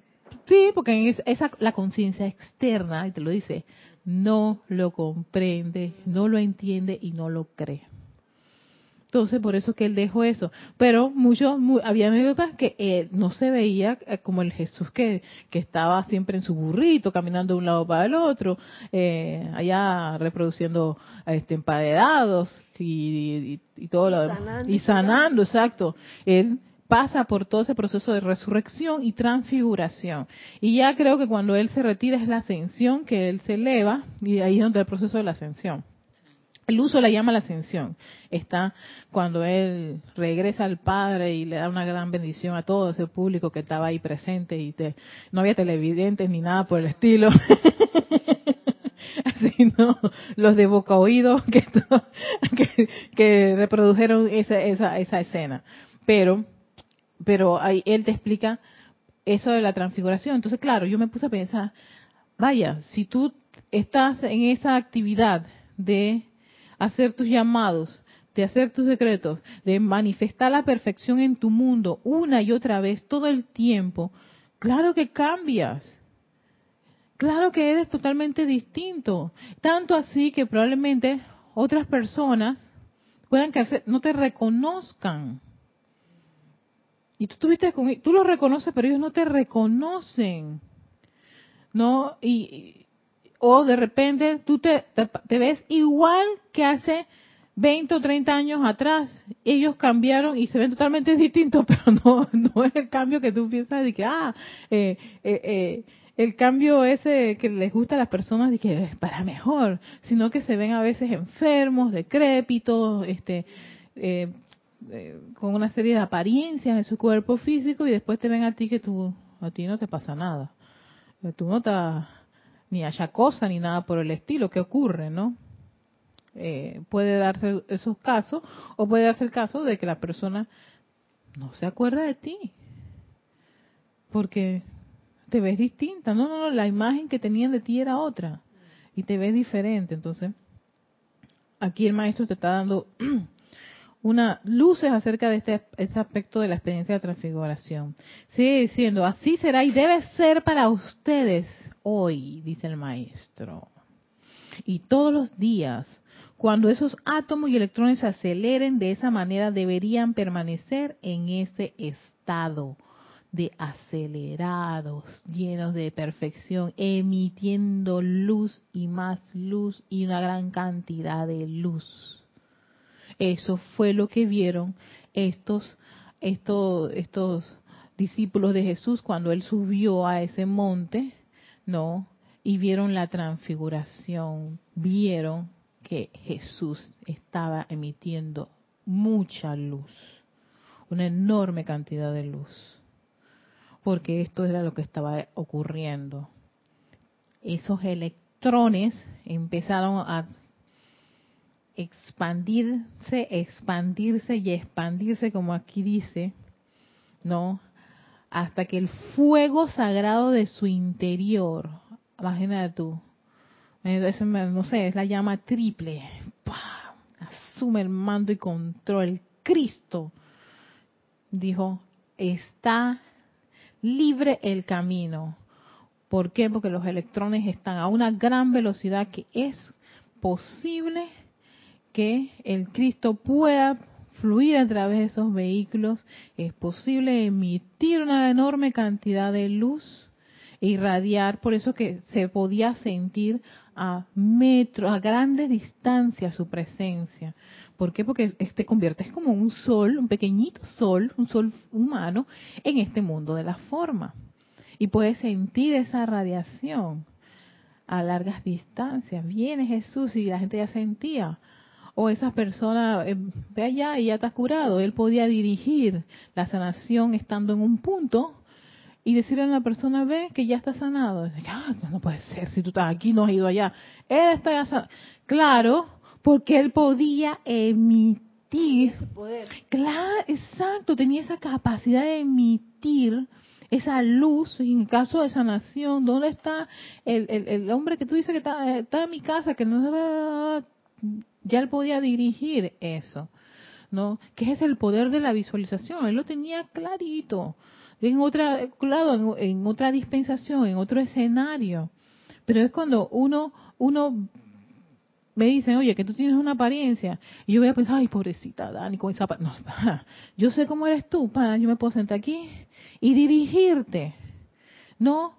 [0.46, 3.64] sí, porque esa la conciencia externa y te lo dice,
[4.04, 7.82] no lo comprende, no lo entiende y no lo cree.
[9.10, 10.52] Entonces, por eso que él dejó eso.
[10.76, 15.58] Pero muchos, había anécdotas que eh, no se veía eh, como el Jesús que, que,
[15.58, 18.56] estaba siempre en su burrito, caminando de un lado para el otro,
[18.92, 24.68] eh, allá reproduciendo este, emparedados y, y, todo lo demás.
[24.68, 25.96] Y sanando, exacto.
[26.24, 30.26] Él pasa por todo ese proceso de resurrección y transfiguración.
[30.60, 34.02] Y ya creo que cuando él se retira es la ascensión, que él se eleva,
[34.20, 35.84] y ahí es donde el proceso de la ascensión.
[36.66, 37.96] El uso la llama la ascensión.
[38.30, 38.74] Está
[39.12, 43.50] cuando él regresa al Padre y le da una gran bendición a todo ese público
[43.50, 44.96] que estaba ahí presente y te,
[45.30, 47.30] no había televidentes ni nada por el estilo.
[49.56, 49.98] sino
[50.36, 55.62] los de boca oído que, que, reprodujeron esa, esa, esa escena.
[56.04, 56.44] Pero,
[57.24, 58.60] pero ahí él te explica
[59.24, 60.36] eso de la transfiguración.
[60.36, 61.72] Entonces, claro, yo me puse a pensar,
[62.38, 63.32] vaya, si tú
[63.70, 66.24] estás en esa actividad de
[66.78, 68.02] hacer tus llamados,
[68.34, 73.06] de hacer tus decretos, de manifestar la perfección en tu mundo una y otra vez,
[73.06, 74.12] todo el tiempo,
[74.58, 75.96] claro que cambias.
[77.16, 79.32] Claro que eres totalmente distinto.
[79.60, 81.20] Tanto así que probablemente
[81.54, 82.72] otras personas
[83.28, 85.40] puedan que no te reconozcan.
[87.20, 90.58] Y tú tuviste con, tú los reconoces, pero ellos no te reconocen.
[91.70, 92.16] ¿No?
[92.22, 92.86] Y,
[93.38, 94.86] o de repente tú te,
[95.28, 97.06] te, ves igual que hace
[97.56, 99.10] 20 o 30 años atrás.
[99.44, 103.50] Ellos cambiaron y se ven totalmente distintos, pero no, no es el cambio que tú
[103.50, 104.34] piensas de que, ah,
[104.70, 105.84] eh, eh, eh,
[106.16, 110.30] el cambio ese que les gusta a las personas de que es para mejor, sino
[110.30, 113.44] que se ven a veces enfermos, decrépitos, este,
[115.34, 118.68] con una serie de apariencias en su cuerpo físico y después te ven a ti
[118.68, 120.52] que tú, a ti no te pasa nada.
[121.36, 122.06] Tú no estás
[122.70, 124.48] ni haya cosa ni nada por el estilo.
[124.48, 125.36] ¿Qué ocurre, no?
[126.34, 128.42] Eh, puede darse esos casos
[128.76, 130.46] o puede darse el caso de que la persona
[131.36, 132.52] no se acuerda de ti
[134.10, 134.62] porque
[135.28, 136.14] te ves distinta.
[136.14, 138.40] No, no, no, la imagen que tenían de ti era otra
[138.94, 139.94] y te ves diferente.
[139.94, 140.32] Entonces,
[141.58, 142.86] aquí el maestro te está dando
[144.02, 147.94] una luces acerca de este, este aspecto de la experiencia de transfiguración.
[148.30, 151.46] Sigue diciendo, así será y debe ser para ustedes
[151.82, 153.68] hoy, dice el maestro.
[154.64, 155.86] Y todos los días,
[156.36, 162.76] cuando esos átomos y electrones se aceleren de esa manera, deberían permanecer en ese estado
[163.32, 171.46] de acelerados, llenos de perfección, emitiendo luz y más luz y una gran cantidad de
[171.46, 172.19] luz.
[173.20, 174.74] Eso fue lo que vieron
[175.12, 175.78] estos,
[176.20, 177.56] estos, estos
[177.96, 181.12] discípulos de Jesús cuando él subió a ese monte
[181.66, 182.08] no,
[182.42, 185.50] y vieron la transfiguración, vieron
[185.82, 188.48] que Jesús estaba emitiendo
[188.86, 189.92] mucha luz,
[190.88, 192.80] una enorme cantidad de luz.
[193.84, 196.30] Porque esto era lo que estaba ocurriendo.
[197.42, 200.26] Esos electrones empezaron a
[201.82, 206.32] expandirse, expandirse y expandirse, como aquí dice,
[207.22, 207.60] ¿no?
[208.30, 211.68] Hasta que el fuego sagrado de su interior,
[212.18, 213.00] imagínate tú,
[213.82, 216.02] no sé, es la llama triple,
[217.18, 219.20] asume el mando y control.
[219.42, 220.12] Cristo
[221.30, 221.80] dijo,
[222.18, 223.00] está
[223.82, 225.36] libre el camino.
[226.08, 226.50] ¿Por qué?
[226.50, 229.56] Porque los electrones están a una gran velocidad que es
[230.20, 231.08] posible
[231.92, 233.78] que el Cristo pueda
[234.20, 236.04] fluir a través de esos vehículos,
[236.36, 240.10] es posible emitir una enorme cantidad de luz
[240.60, 243.40] e irradiar, por eso que se podía sentir
[243.74, 247.34] a metros, a grandes distancias su presencia.
[247.78, 248.04] ¿Por qué?
[248.04, 252.26] Porque te conviertes como un sol, un pequeñito sol, un sol humano,
[252.62, 254.14] en este mundo de la forma.
[254.78, 257.06] Y puedes sentir esa radiación
[257.86, 259.26] a largas distancias.
[259.26, 261.38] Viene Jesús y la gente ya sentía
[262.00, 263.14] o esa persona, eh,
[263.50, 264.80] ve allá y ya está curado.
[264.80, 266.02] Él podía dirigir
[266.34, 268.42] la sanación estando en un punto
[269.04, 271.30] y decirle a una persona, ve que ya está sanado.
[271.46, 273.74] Ah, no puede ser, si tú estás aquí, no has ido allá.
[274.08, 274.88] Él está ya sanado.
[275.26, 275.88] Claro,
[276.22, 278.94] porque él podía emitir.
[279.14, 279.48] Poder.
[279.68, 283.28] Claro, exacto, tenía esa capacidad de emitir
[283.70, 286.66] esa luz, en el caso de sanación, ¿dónde está
[287.04, 290.64] el, el, el hombre que tú dices que está, está en mi casa, que no
[291.42, 293.28] ya él podía dirigir eso,
[293.90, 294.20] ¿no?
[294.34, 296.06] Que es el poder de la visualización.
[296.06, 297.56] Él lo tenía clarito.
[298.00, 301.90] En otra, claro, en, otra dispensación, en otro escenario.
[302.46, 304.28] Pero es cuando uno, uno
[305.34, 307.18] me dicen, oye, que tú tienes una apariencia.
[307.46, 309.54] Y yo voy a pensar, ay, pobrecita Dani, con esa no,
[310.36, 312.48] Yo sé cómo eres tú, para yo me puedo sentar aquí
[313.00, 314.14] y dirigirte.
[314.98, 315.34] No,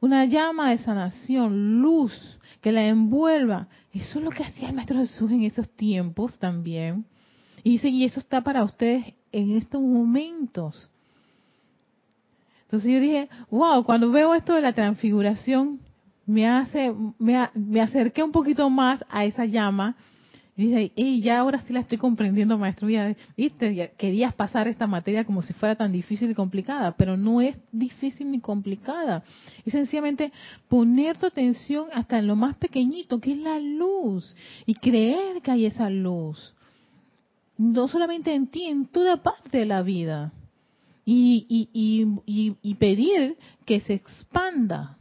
[0.00, 3.68] una llama de sanación, luz, que la envuelva.
[3.92, 7.04] Eso es lo que hacía el Maestro Jesús en esos tiempos también.
[7.62, 10.90] Y dice, y eso está para ustedes en estos momentos.
[12.62, 15.80] Entonces yo dije, wow, cuando veo esto de la transfiguración,
[16.26, 19.96] me hace, me, me acerqué un poquito más a esa llama
[20.56, 22.88] y dice, y ya ahora sí la estoy comprendiendo, maestro.
[23.36, 23.92] ¿Viste?
[23.98, 28.30] Querías pasar esta materia como si fuera tan difícil y complicada, pero no es difícil
[28.30, 29.22] ni complicada.
[29.66, 30.32] Es sencillamente
[30.68, 35.50] poner tu atención hasta en lo más pequeñito, que es la luz, y creer que
[35.50, 36.54] hay esa luz.
[37.58, 40.32] No solamente en ti, en toda parte de la vida.
[41.04, 44.96] Y, y, y, y pedir que se expanda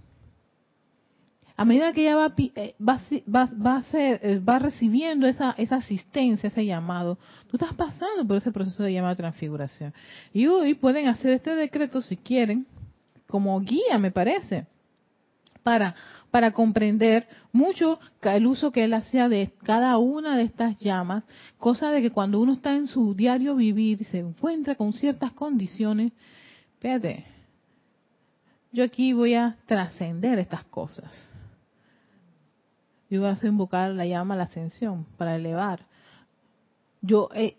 [1.58, 3.00] a medida que ella va, eh, va,
[3.34, 8.52] va, va, eh, va recibiendo esa, esa asistencia, ese llamado, tú estás pasando por ese
[8.52, 9.94] proceso de llamada transfiguración.
[10.34, 12.68] Y hoy pueden hacer este decreto si quieren,
[13.28, 14.68] como guía, me parece,
[15.64, 15.96] para,
[16.30, 21.24] para comprender mucho el uso que él hacía de cada una de estas llamas,
[21.58, 26.12] cosa de que cuando uno está en su diario vivir se encuentra con ciertas condiciones,
[26.80, 27.26] fíjate,
[28.74, 31.35] yo aquí voy a trascender estas cosas
[33.10, 35.86] yo voy a invocar la llama la ascensión para elevar.
[37.02, 37.58] Yo, eh,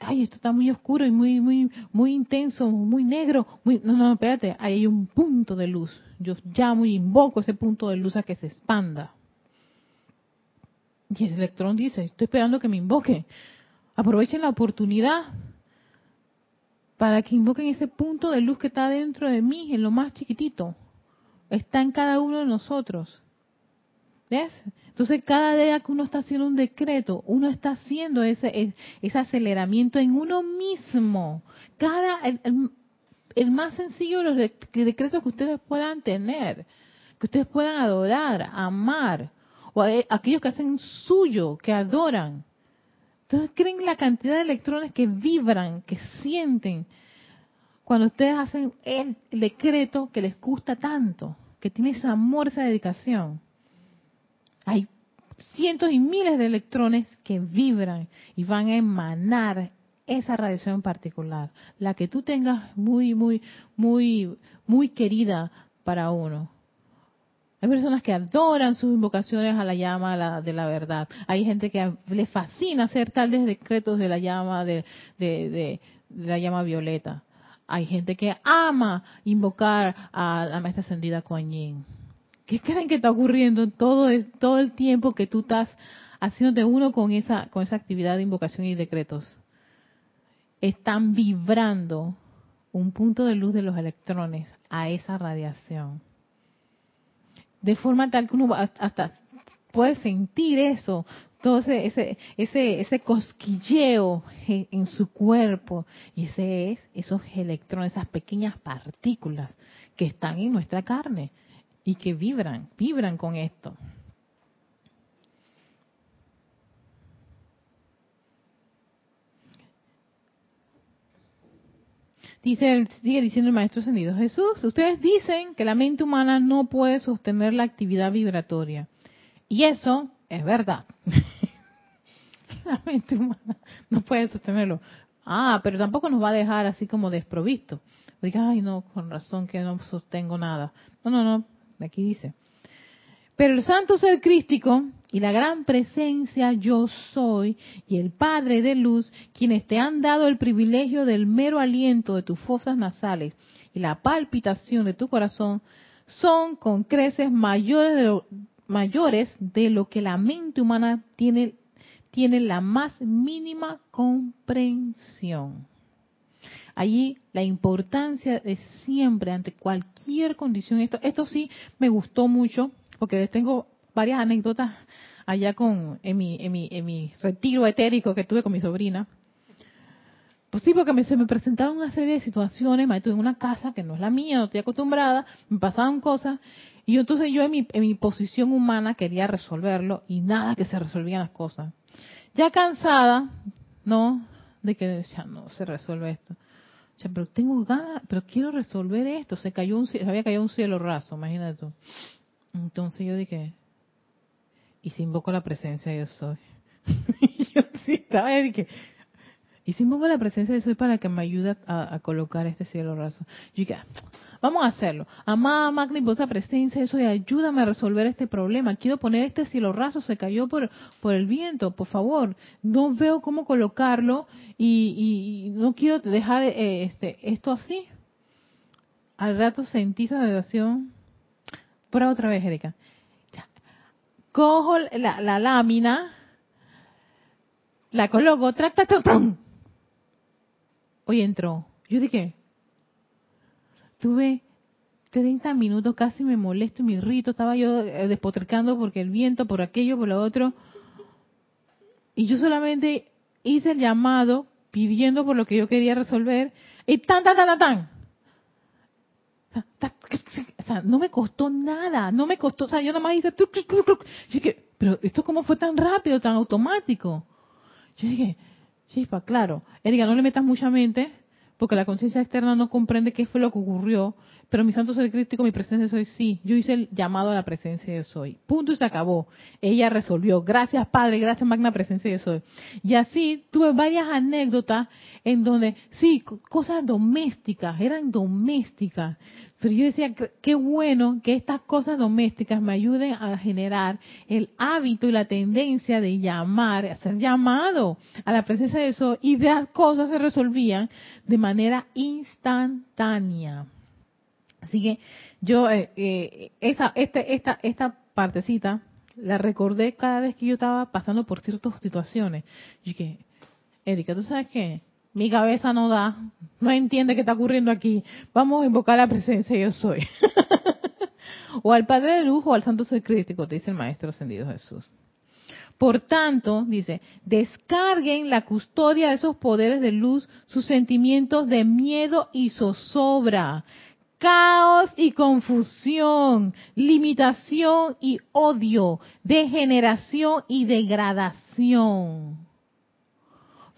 [0.00, 3.46] ay, esto está muy oscuro y muy, muy, muy intenso, muy negro.
[3.64, 6.00] Muy, no, no, espérate, hay un punto de luz.
[6.18, 9.12] Yo llamo y invoco ese punto de luz a que se expanda.
[11.10, 13.24] Y el electrón dice, estoy esperando que me invoque.
[13.94, 15.32] Aprovechen la oportunidad
[16.96, 20.12] para que invoquen ese punto de luz que está dentro de mí, en lo más
[20.12, 20.74] chiquitito.
[21.48, 23.22] Está en cada uno de nosotros.
[24.30, 24.52] ¿Ves?
[24.88, 29.98] Entonces, cada día que uno está haciendo un decreto, uno está haciendo ese, ese aceleramiento
[29.98, 31.42] en uno mismo.
[31.78, 32.20] Cada,
[33.34, 34.36] el, más sencillo de los
[34.72, 36.66] decretos que ustedes puedan tener,
[37.18, 39.30] que ustedes puedan adorar, amar,
[39.72, 42.44] o aquellos que hacen suyo, que adoran.
[43.22, 46.86] Entonces, creen la cantidad de electrones que vibran, que sienten
[47.84, 53.40] cuando ustedes hacen el decreto que les gusta tanto, que tiene ese amor, esa dedicación
[54.68, 54.86] hay
[55.54, 59.70] cientos y miles de electrones que vibran y van a emanar
[60.06, 63.42] esa radiación particular, la que tú tengas muy, muy,
[63.76, 65.50] muy, muy querida
[65.84, 66.50] para uno.
[67.60, 71.08] Hay personas que adoran sus invocaciones a la llama de la verdad.
[71.26, 74.84] Hay gente que le fascina hacer tales decretos de la llama de,
[75.18, 75.80] de,
[76.14, 77.24] la llama violeta.
[77.66, 81.97] Hay gente que ama invocar a la maestra ascendida Kuan Yin.
[82.48, 85.68] ¿Qué creen que está ocurriendo todo, el tiempo que tú estás
[86.18, 89.40] haciéndote uno con esa, con esa actividad de invocación y decretos?
[90.60, 92.16] están vibrando
[92.72, 96.00] un punto de luz de los electrones a esa radiación.
[97.60, 99.20] De forma tal que uno hasta
[99.72, 101.06] puede sentir eso,
[101.42, 105.86] todo ese, ese, ese, cosquilleo en, su cuerpo.
[106.14, 109.54] Y ese es esos electrones, esas pequeñas partículas
[109.96, 111.30] que están en nuestra carne
[111.88, 113.74] y que vibran, vibran con esto.
[122.42, 127.00] Dice, sigue diciendo el Maestro Ascendido Jesús, ustedes dicen que la mente humana no puede
[127.00, 128.86] sostener la actividad vibratoria.
[129.48, 130.84] Y eso es verdad.
[132.66, 133.56] la mente humana
[133.88, 134.82] no puede sostenerlo.
[135.24, 137.80] Ah, pero tampoco nos va a dejar así como desprovisto.
[138.20, 140.74] Diga, ay, no, con razón que no sostengo nada.
[141.02, 141.44] No, no, no,
[141.86, 142.34] aquí dice.
[143.38, 147.56] Pero el santo ser crístico y la gran presencia yo soy
[147.86, 152.24] y el Padre de luz, quienes te han dado el privilegio del mero aliento de
[152.24, 153.34] tus fosas nasales
[153.72, 155.62] y la palpitación de tu corazón,
[156.06, 158.26] son con creces mayores de lo,
[158.66, 161.54] mayores de lo que la mente humana tiene,
[162.10, 165.67] tiene la más mínima comprensión.
[166.78, 168.54] Allí la importancia de
[168.84, 171.50] siempre ante cualquier condición, esto, esto sí
[171.80, 172.70] me gustó mucho
[173.00, 173.66] porque tengo
[173.96, 174.76] varias anécdotas
[175.26, 179.08] allá con en mi, en mi, en mi retiro etérico que tuve con mi sobrina.
[180.50, 183.38] Pues sí, porque me, se me presentaron una serie de situaciones, me tuve en una
[183.38, 186.38] casa que no es la mía, no estoy acostumbrada, me pasaban cosas,
[186.86, 190.78] y entonces yo en mi, en mi posición humana quería resolverlo, y nada que se
[190.78, 191.74] resolvían las cosas.
[192.34, 193.30] Ya cansada,
[193.84, 194.24] ¿no?
[194.62, 196.36] De que ya no se resuelve esto.
[196.98, 199.36] Ya, pero tengo ganas, pero quiero resolver esto.
[199.36, 201.72] Se cayó un, había caído un cielo raso, imagínate tú.
[202.52, 203.54] Entonces yo dije,
[204.82, 206.36] y si invoco la presencia yo soy.
[207.54, 208.66] yo sí estaba dije,
[209.64, 212.96] y si invoco la presencia yo soy para que me ayude a, colocar este cielo
[212.96, 213.24] raso.
[213.54, 213.76] Yo dije,
[214.40, 215.06] vamos a hacerlo.
[215.24, 218.76] Amada y presencia, eso y ayúdame a resolver este problema.
[218.76, 220.70] Quiero poner este cielo raso, se cayó por,
[221.00, 222.36] por el viento, por favor.
[222.62, 224.26] No veo cómo colocarlo
[224.56, 227.86] y, y no quiero dejar eh, este, esto así.
[229.16, 230.92] Al rato sentí esa sensación
[231.90, 232.74] por otra vez, Erika.
[234.32, 236.12] Cojo la, lámina,
[237.90, 238.86] la coloco, tracta,
[241.06, 241.66] Hoy entró.
[241.88, 242.34] Yo dije,
[243.98, 244.42] tuve
[245.10, 249.62] 30 minutos, casi me molesto me irrito, estaba yo eh, despotricando porque el viento, por
[249.62, 250.52] aquello, por lo otro.
[252.14, 253.08] Y yo solamente
[253.42, 256.52] hice el llamado pidiendo por lo que yo quería resolver.
[256.86, 257.98] Y tan, tan, tan, tan, tan.
[260.58, 263.32] O sea, no me costó nada, no me costó, o sea, yo nomás hice,
[264.30, 267.24] dije, pero esto cómo fue tan rápido, tan automático.
[267.96, 268.36] Yo dije,
[268.88, 271.12] chispa, claro, Erika, no le metas mucha mente,
[271.58, 274.14] porque la conciencia externa no comprende qué fue lo que ocurrió,
[274.48, 277.44] pero mi santo ser crítico, mi presencia soy, sí, yo hice el llamado a la
[277.44, 278.38] presencia de soy.
[278.46, 279.28] Punto y se acabó.
[279.60, 280.42] Ella resolvió.
[280.42, 282.42] Gracias Padre, gracias Magna Presencia de soy.
[282.82, 284.88] Y así tuve varias anécdotas
[285.24, 289.18] en donde, sí, cosas domésticas, eran domésticas,
[289.60, 295.08] pero yo decía, qué bueno que estas cosas domésticas me ayuden a generar el hábito
[295.08, 300.10] y la tendencia de llamar, hacer llamado a la presencia de eso y las cosas
[300.10, 300.88] se resolvían
[301.26, 303.66] de manera instantánea.
[304.60, 304.98] Así que
[305.40, 308.82] yo eh, eh, este, esta, esta partecita
[309.16, 312.44] la recordé cada vez que yo estaba pasando por ciertas situaciones.
[312.84, 313.18] Y que,
[313.84, 314.82] Erika, ¿tú sabes qué?
[315.18, 316.16] mi cabeza no da,
[316.60, 318.04] no entiende qué está ocurriendo aquí.
[318.32, 320.06] Vamos a invocar la presencia yo soy.
[321.62, 324.88] o al Padre de Luz o al Santo Ser Crítico, dice el Maestro Ascendido Jesús.
[325.76, 332.30] Por tanto, dice, descarguen la custodia de esos poderes de luz, sus sentimientos de miedo
[332.32, 333.64] y zozobra,
[334.18, 342.48] caos y confusión, limitación y odio, degeneración y degradación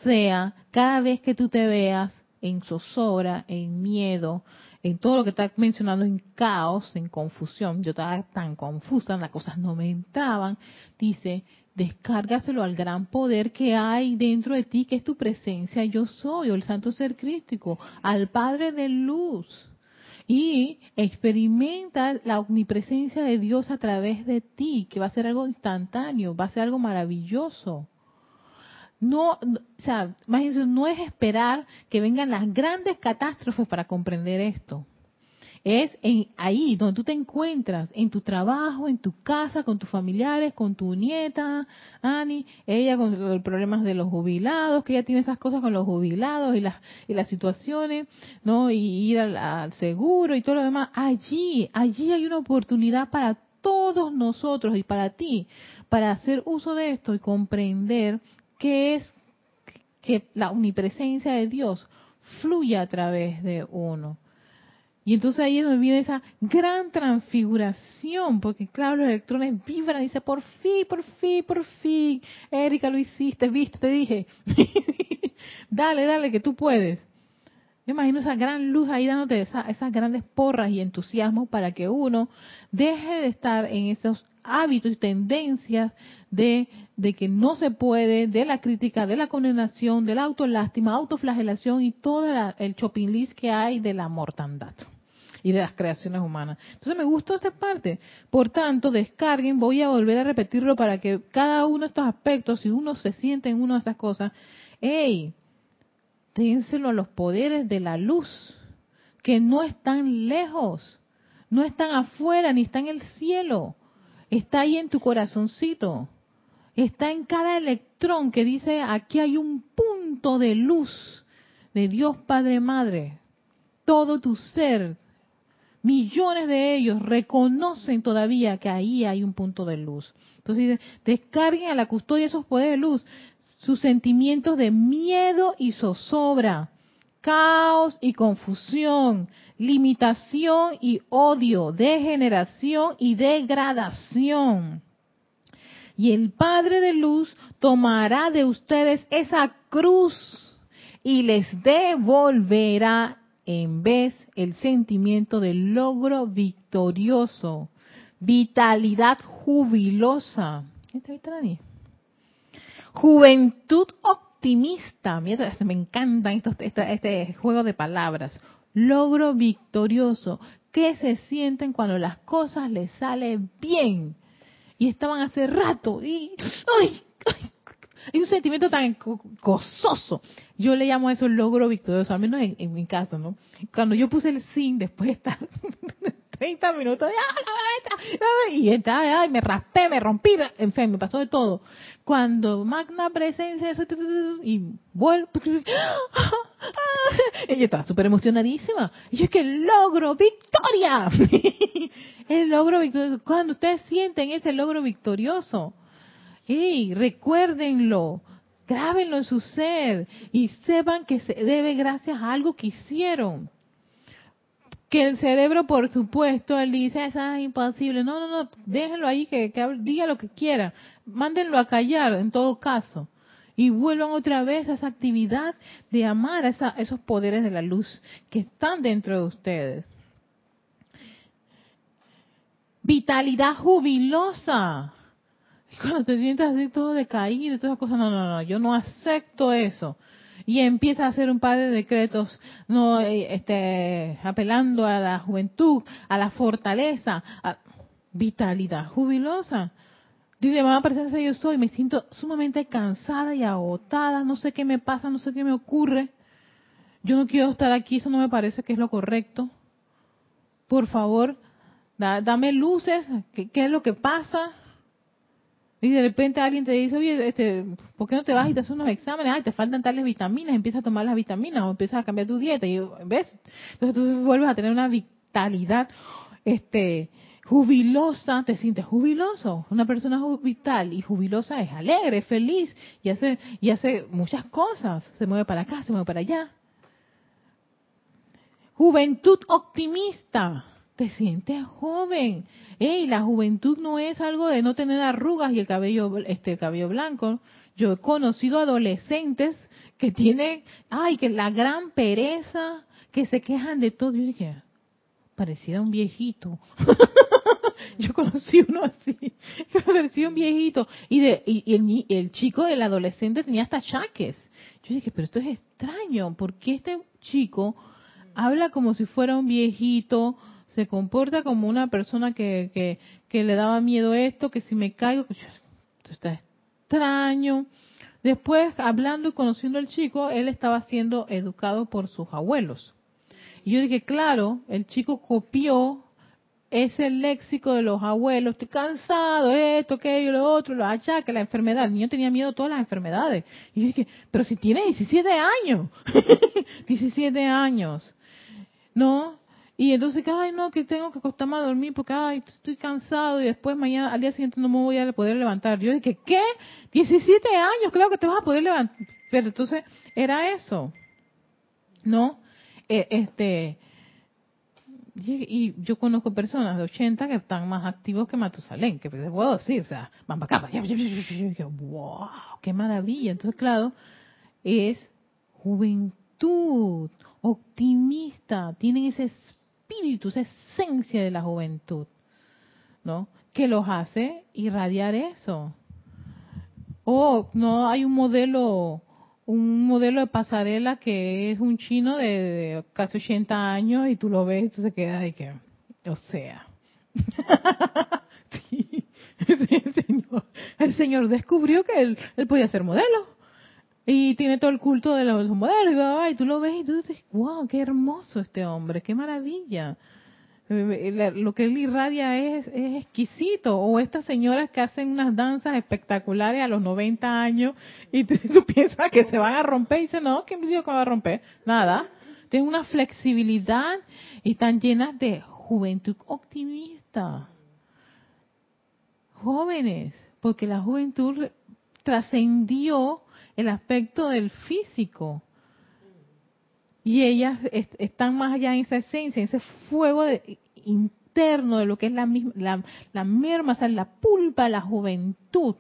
[0.03, 4.43] sea, cada vez que tú te veas en zozobra, en miedo,
[4.83, 9.31] en todo lo que está mencionando, en caos, en confusión, yo estaba tan confusa, las
[9.31, 10.57] cosas no me entraban,
[10.99, 16.07] dice, descárgaselo al gran poder que hay dentro de ti, que es tu presencia, yo
[16.07, 19.70] soy, o el santo ser crístico, al Padre de luz.
[20.33, 25.45] Y experimenta la omnipresencia de Dios a través de ti, que va a ser algo
[25.45, 27.89] instantáneo, va a ser algo maravilloso.
[29.01, 29.39] No, o
[29.79, 34.87] sea, imagínense, no es esperar que vengan las grandes catástrofes para comprender esto.
[35.63, 39.91] Es en ahí donde tú te encuentras, en tu trabajo, en tu casa, con tus
[39.91, 41.67] familiares, con tu nieta,
[42.01, 45.85] Ani, ella con los problemas de los jubilados, que ella tiene esas cosas con los
[45.85, 46.77] jubilados y las
[47.09, 48.07] y las situaciones,
[48.43, 48.71] ¿no?
[48.71, 50.89] Y ir al, seguro y todo lo demás.
[50.95, 55.47] Allí, allí hay una oportunidad para todos nosotros y para ti,
[55.91, 58.21] para hacer uso de esto y comprender
[58.59, 59.15] qué es
[60.01, 61.87] que la omnipresencia de Dios
[62.41, 64.17] fluye a través de uno.
[65.11, 70.05] Y entonces ahí es donde viene esa gran transfiguración, porque claro, los electrones vibran y
[70.05, 74.29] dice, por fin, por fin, por fin, Erika, lo hiciste, viste, te dije,
[75.69, 77.01] dale, dale, que tú puedes.
[77.89, 82.29] Yo imagino esa gran luz ahí dándote esas grandes porras y entusiasmo para que uno
[82.71, 85.93] deje de estar en esos hábitos y tendencias
[86.31, 90.95] de, de que no se puede, de la crítica, de la condenación, de la autolástima,
[90.95, 94.75] autoflagelación y todo el shopping list que hay de la mortandad
[95.43, 96.59] y de las creaciones humanas.
[96.73, 97.99] Entonces me gustó esta parte.
[98.31, 102.61] Por tanto, descarguen, voy a volver a repetirlo para que cada uno de estos aspectos,
[102.61, 104.33] si uno se siente en una de estas cosas,
[104.81, 105.35] hey,
[106.35, 108.57] dénselo a los poderes de la luz,
[109.23, 111.01] que no están lejos,
[111.51, 113.75] no están afuera, ni están en el cielo,
[114.31, 116.09] está ahí en tu corazoncito
[116.77, 121.25] está en cada electrón que dice aquí hay un punto de luz
[121.75, 123.19] de Dios Padre Madre.
[123.85, 124.97] Todo tu ser,
[125.83, 130.15] millones de ellos reconocen todavía que ahí hay un punto de luz.
[130.37, 133.05] Entonces descarguen a la custodia esos poderes de luz,
[133.59, 136.71] sus sentimientos de miedo y zozobra,
[137.21, 139.29] caos y confusión,
[139.59, 144.83] limitación y odio, degeneración y degradación
[146.01, 150.57] y el Padre de Luz tomará de ustedes esa cruz
[151.03, 153.19] y les devolverá
[153.51, 157.69] en vez el sentimiento de logro victorioso,
[158.21, 160.65] vitalidad jubilosa.
[162.93, 165.21] Juventud optimista.
[165.21, 168.39] Mira, me encantan estos, este, este juego de palabras.
[168.73, 170.39] Logro victorioso.
[170.71, 174.15] ¿Qué se sienten cuando las cosas les salen bien?
[174.81, 176.33] y estaban hace rato y.
[178.15, 178.97] un sentimiento tan
[179.43, 180.23] gozoso.
[180.57, 183.37] Yo le llamo eso el logro victorioso, al menos en, mi caso, ¿no?
[183.73, 185.39] Cuando yo puse el sin después de estar
[186.39, 187.11] 30 minutos,
[188.51, 191.61] y entraba, y me raspé, me rompí, en fin, me pasó de todo.
[192.03, 193.73] Cuando magna presencia,
[194.43, 194.63] y
[194.95, 195.29] vuelvo,
[197.49, 198.91] ella estaba súper emocionadísima.
[199.11, 201.11] Y yo es que logro victoria.
[202.29, 203.23] el logro victorioso.
[203.23, 205.75] Cuando ustedes sienten ese logro victorioso,
[206.51, 208.21] hey, recuérdenlo,
[208.67, 213.49] grábenlo en su ser y sepan que se debe gracias a algo que hicieron
[214.91, 218.03] que el cerebro, por supuesto, él dice, esa es imposible.
[218.03, 220.75] No, no, no, déjenlo ahí, que, diga lo que quiera.
[221.07, 223.09] Mándenlo a callar, en todo caso.
[223.55, 225.55] Y vuelvan otra vez a esa actividad
[225.93, 229.89] de amar a, esos poderes de la luz que están dentro de ustedes.
[232.83, 234.93] Vitalidad jubilosa.
[235.81, 238.75] Cuando te sientas así todo decaído y todas esas cosas, no, no, no, yo no
[238.75, 239.97] acepto eso.
[240.47, 245.83] Y empieza a hacer un par de decretos no eh, este apelando a la juventud
[246.09, 247.59] a la fortaleza a
[248.13, 249.71] vitalidad jubilosa.
[250.41, 251.59] Dice mamá presencia yo soy.
[251.59, 254.25] Me siento sumamente cansada y agotada.
[254.25, 256.09] No sé qué me pasa no sé qué me ocurre.
[257.03, 259.51] Yo no quiero estar aquí eso no me parece que es lo correcto.
[260.69, 261.37] Por favor
[261.99, 264.53] dame luces qué es lo que pasa
[265.83, 267.65] y de repente alguien te dice, oye, este,
[267.97, 269.33] ¿por qué no te vas y te haces unos exámenes?
[269.33, 272.39] Ay, te faltan tales vitaminas, empieza a tomar las vitaminas o empiezas a cambiar tu
[272.39, 272.67] dieta.
[272.67, 273.35] Y ves,
[273.73, 275.89] entonces tú vuelves a tener una vitalidad
[276.45, 277.09] este,
[277.47, 279.65] jubilosa, te sientes jubiloso.
[279.71, 285.05] Una persona vital y jubilosa es alegre, feliz y hace, y hace muchas cosas.
[285.17, 286.51] Se mueve para acá, se mueve para allá.
[288.75, 290.70] Juventud optimista
[291.01, 292.45] te sientes joven.
[292.79, 296.91] Ey, la juventud no es algo de no tener arrugas y el cabello, este, cabello
[296.91, 297.41] blanco.
[297.75, 299.57] Yo he conocido adolescentes
[299.97, 304.13] que tienen, ay, que la gran pereza, que se quejan de todo.
[304.13, 304.57] Yo dije,
[305.35, 306.59] parecía un viejito.
[307.99, 309.17] Yo conocí uno así,
[309.87, 310.87] parecía un viejito.
[311.09, 314.37] Y, de, y, el, el, chico del adolescente tenía hasta chaques.
[314.85, 317.75] Yo dije, pero esto es extraño, porque este chico
[318.35, 320.37] habla como si fuera un viejito,
[320.75, 322.99] se comporta como una persona que,
[323.29, 327.67] que, le daba miedo esto, que si me caigo, esto está extraño.
[328.23, 332.95] Después, hablando y conociendo al chico, él estaba siendo educado por sus abuelos.
[333.65, 336.05] Y yo dije, claro, el chico copió
[336.71, 341.87] ese léxico de los abuelos, estoy cansado, esto, aquello, lo otro, lo achaques, la enfermedad.
[341.87, 343.45] El niño tenía miedo a todas las enfermedades.
[343.75, 345.29] Y yo dije, pero si tiene 17
[345.65, 345.89] años,
[346.87, 348.15] 17 años,
[348.95, 349.40] ¿no?
[349.81, 353.47] Y entonces, ay, no, que tengo que acostarme a dormir porque, ay, estoy cansado y
[353.47, 355.79] después mañana, al día siguiente no me voy a poder levantar.
[355.79, 356.43] Yo dije, ¿qué?
[356.93, 358.95] 17 años, creo que te vas a poder levantar.
[359.31, 359.83] Pero entonces,
[360.15, 360.93] era eso,
[362.05, 362.41] ¿no?
[362.91, 363.79] Eh, este,
[365.15, 369.57] y yo conozco personas de 80 que están más activos que Matusalén, que les puedo
[369.57, 370.71] decir, o sea, van para acá,
[371.81, 372.29] wow,
[372.61, 373.31] qué maravilla.
[373.31, 373.95] Entonces, claro,
[374.63, 374.99] es
[375.55, 377.11] juventud,
[377.41, 379.60] optimista, tienen ese espíritu,
[380.29, 382.07] esa esencia de la juventud,
[383.05, 383.29] ¿no?
[383.53, 385.75] Que los hace irradiar eso.
[387.05, 389.03] O no hay un modelo
[389.47, 394.45] un modelo de pasarela que es un chino de, casi 80 años y tú lo
[394.45, 395.53] ves y tú se quedas de que,
[396.09, 396.69] o sea.
[398.71, 399.05] sí,
[399.49, 400.45] el, señor,
[400.79, 403.40] el señor descubrió que él, él podía ser modelo.
[404.13, 406.97] Y tiene todo el culto de los modelos y, y tú lo ves y tú
[406.97, 409.97] dices, wow, qué hermoso este hombre, qué maravilla.
[410.69, 413.79] Eh, lo que él irradia es, es, exquisito.
[413.79, 417.77] O estas señoras que hacen unas danzas espectaculares a los 90 años
[418.11, 421.03] y tú piensas que se van a romper y dices, no, ¿quién dijo que va
[421.03, 421.41] a romper?
[421.65, 422.09] Nada.
[422.49, 423.95] Tienen una flexibilidad
[424.43, 427.49] y están llenas de juventud optimista.
[429.35, 431.47] Jóvenes, porque la juventud
[432.03, 433.23] trascendió
[433.61, 435.43] el aspecto del físico
[437.03, 437.59] y ellas
[437.99, 440.25] están más allá en esa esencia, en ese fuego
[440.85, 442.83] interno de lo que es la, la,
[443.13, 445.77] la merma, o sea, la pulpa de la juventud.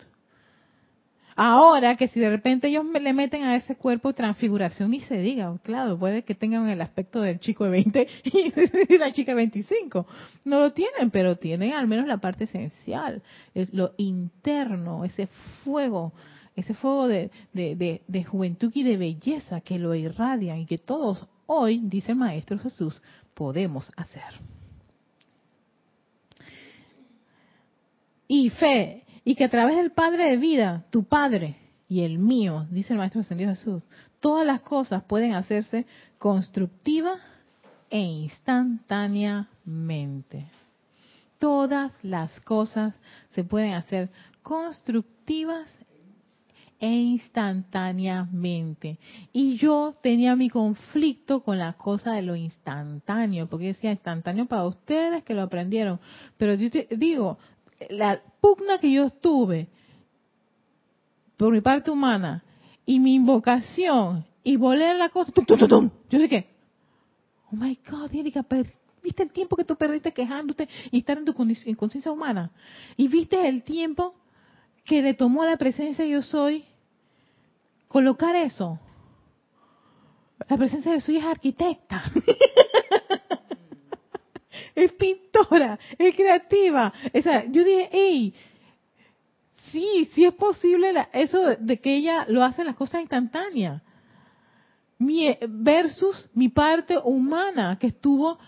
[1.37, 5.57] Ahora que si de repente ellos le meten a ese cuerpo transfiguración y se diga,
[5.62, 10.07] claro, puede que tengan el aspecto del chico de 20 y la chica de 25.
[10.45, 13.22] No lo tienen, pero tienen al menos la parte esencial,
[13.55, 15.28] lo interno, ese
[15.64, 16.12] fuego
[16.57, 21.80] ese fuego de, de, juventud y de belleza que lo irradian y que todos hoy,
[21.84, 23.01] dice el Maestro Jesús,
[23.34, 24.24] podemos hacer.
[28.28, 31.57] Y fe, y que a través del Padre de vida, tu Padre
[31.88, 33.82] y el mío, dice el Maestro Ascendido Jesús,
[34.20, 35.86] todas las cosas pueden hacerse
[36.18, 37.18] constructivas
[37.88, 40.46] e instantáneamente.
[41.38, 42.92] Todas las cosas
[43.30, 44.11] se pueden hacer
[44.42, 45.66] constructivas
[46.81, 48.99] e instantáneamente.
[49.33, 54.64] Y yo tenía mi conflicto con la cosa de lo instantáneo, porque decía instantáneo para
[54.64, 56.01] ustedes que lo aprendieron.
[56.39, 57.39] Pero yo te digo,
[57.91, 59.68] la pugna que yo tuve
[61.37, 62.43] por mi parte humana
[62.87, 66.49] y mi invocación y volver la cosa, yo dije,
[67.53, 68.45] oh my God, Erika,
[69.03, 72.51] ¿viste el tiempo que tú perdiste quejándote y estar en tu conciencia humana?
[72.97, 74.14] ¿Y viste el tiempo
[74.85, 76.64] que le tomó la presencia yo soy
[77.91, 78.78] colocar eso.
[80.49, 82.05] La presencia de su hija es arquitecta.
[84.76, 86.93] es pintora, es creativa.
[87.12, 88.34] O sea, yo dije, hey,
[89.72, 93.82] sí, sí es posible eso de, que ella lo hace las cosas instantáneas.
[94.97, 98.38] Mi, versus mi parte humana que estuvo,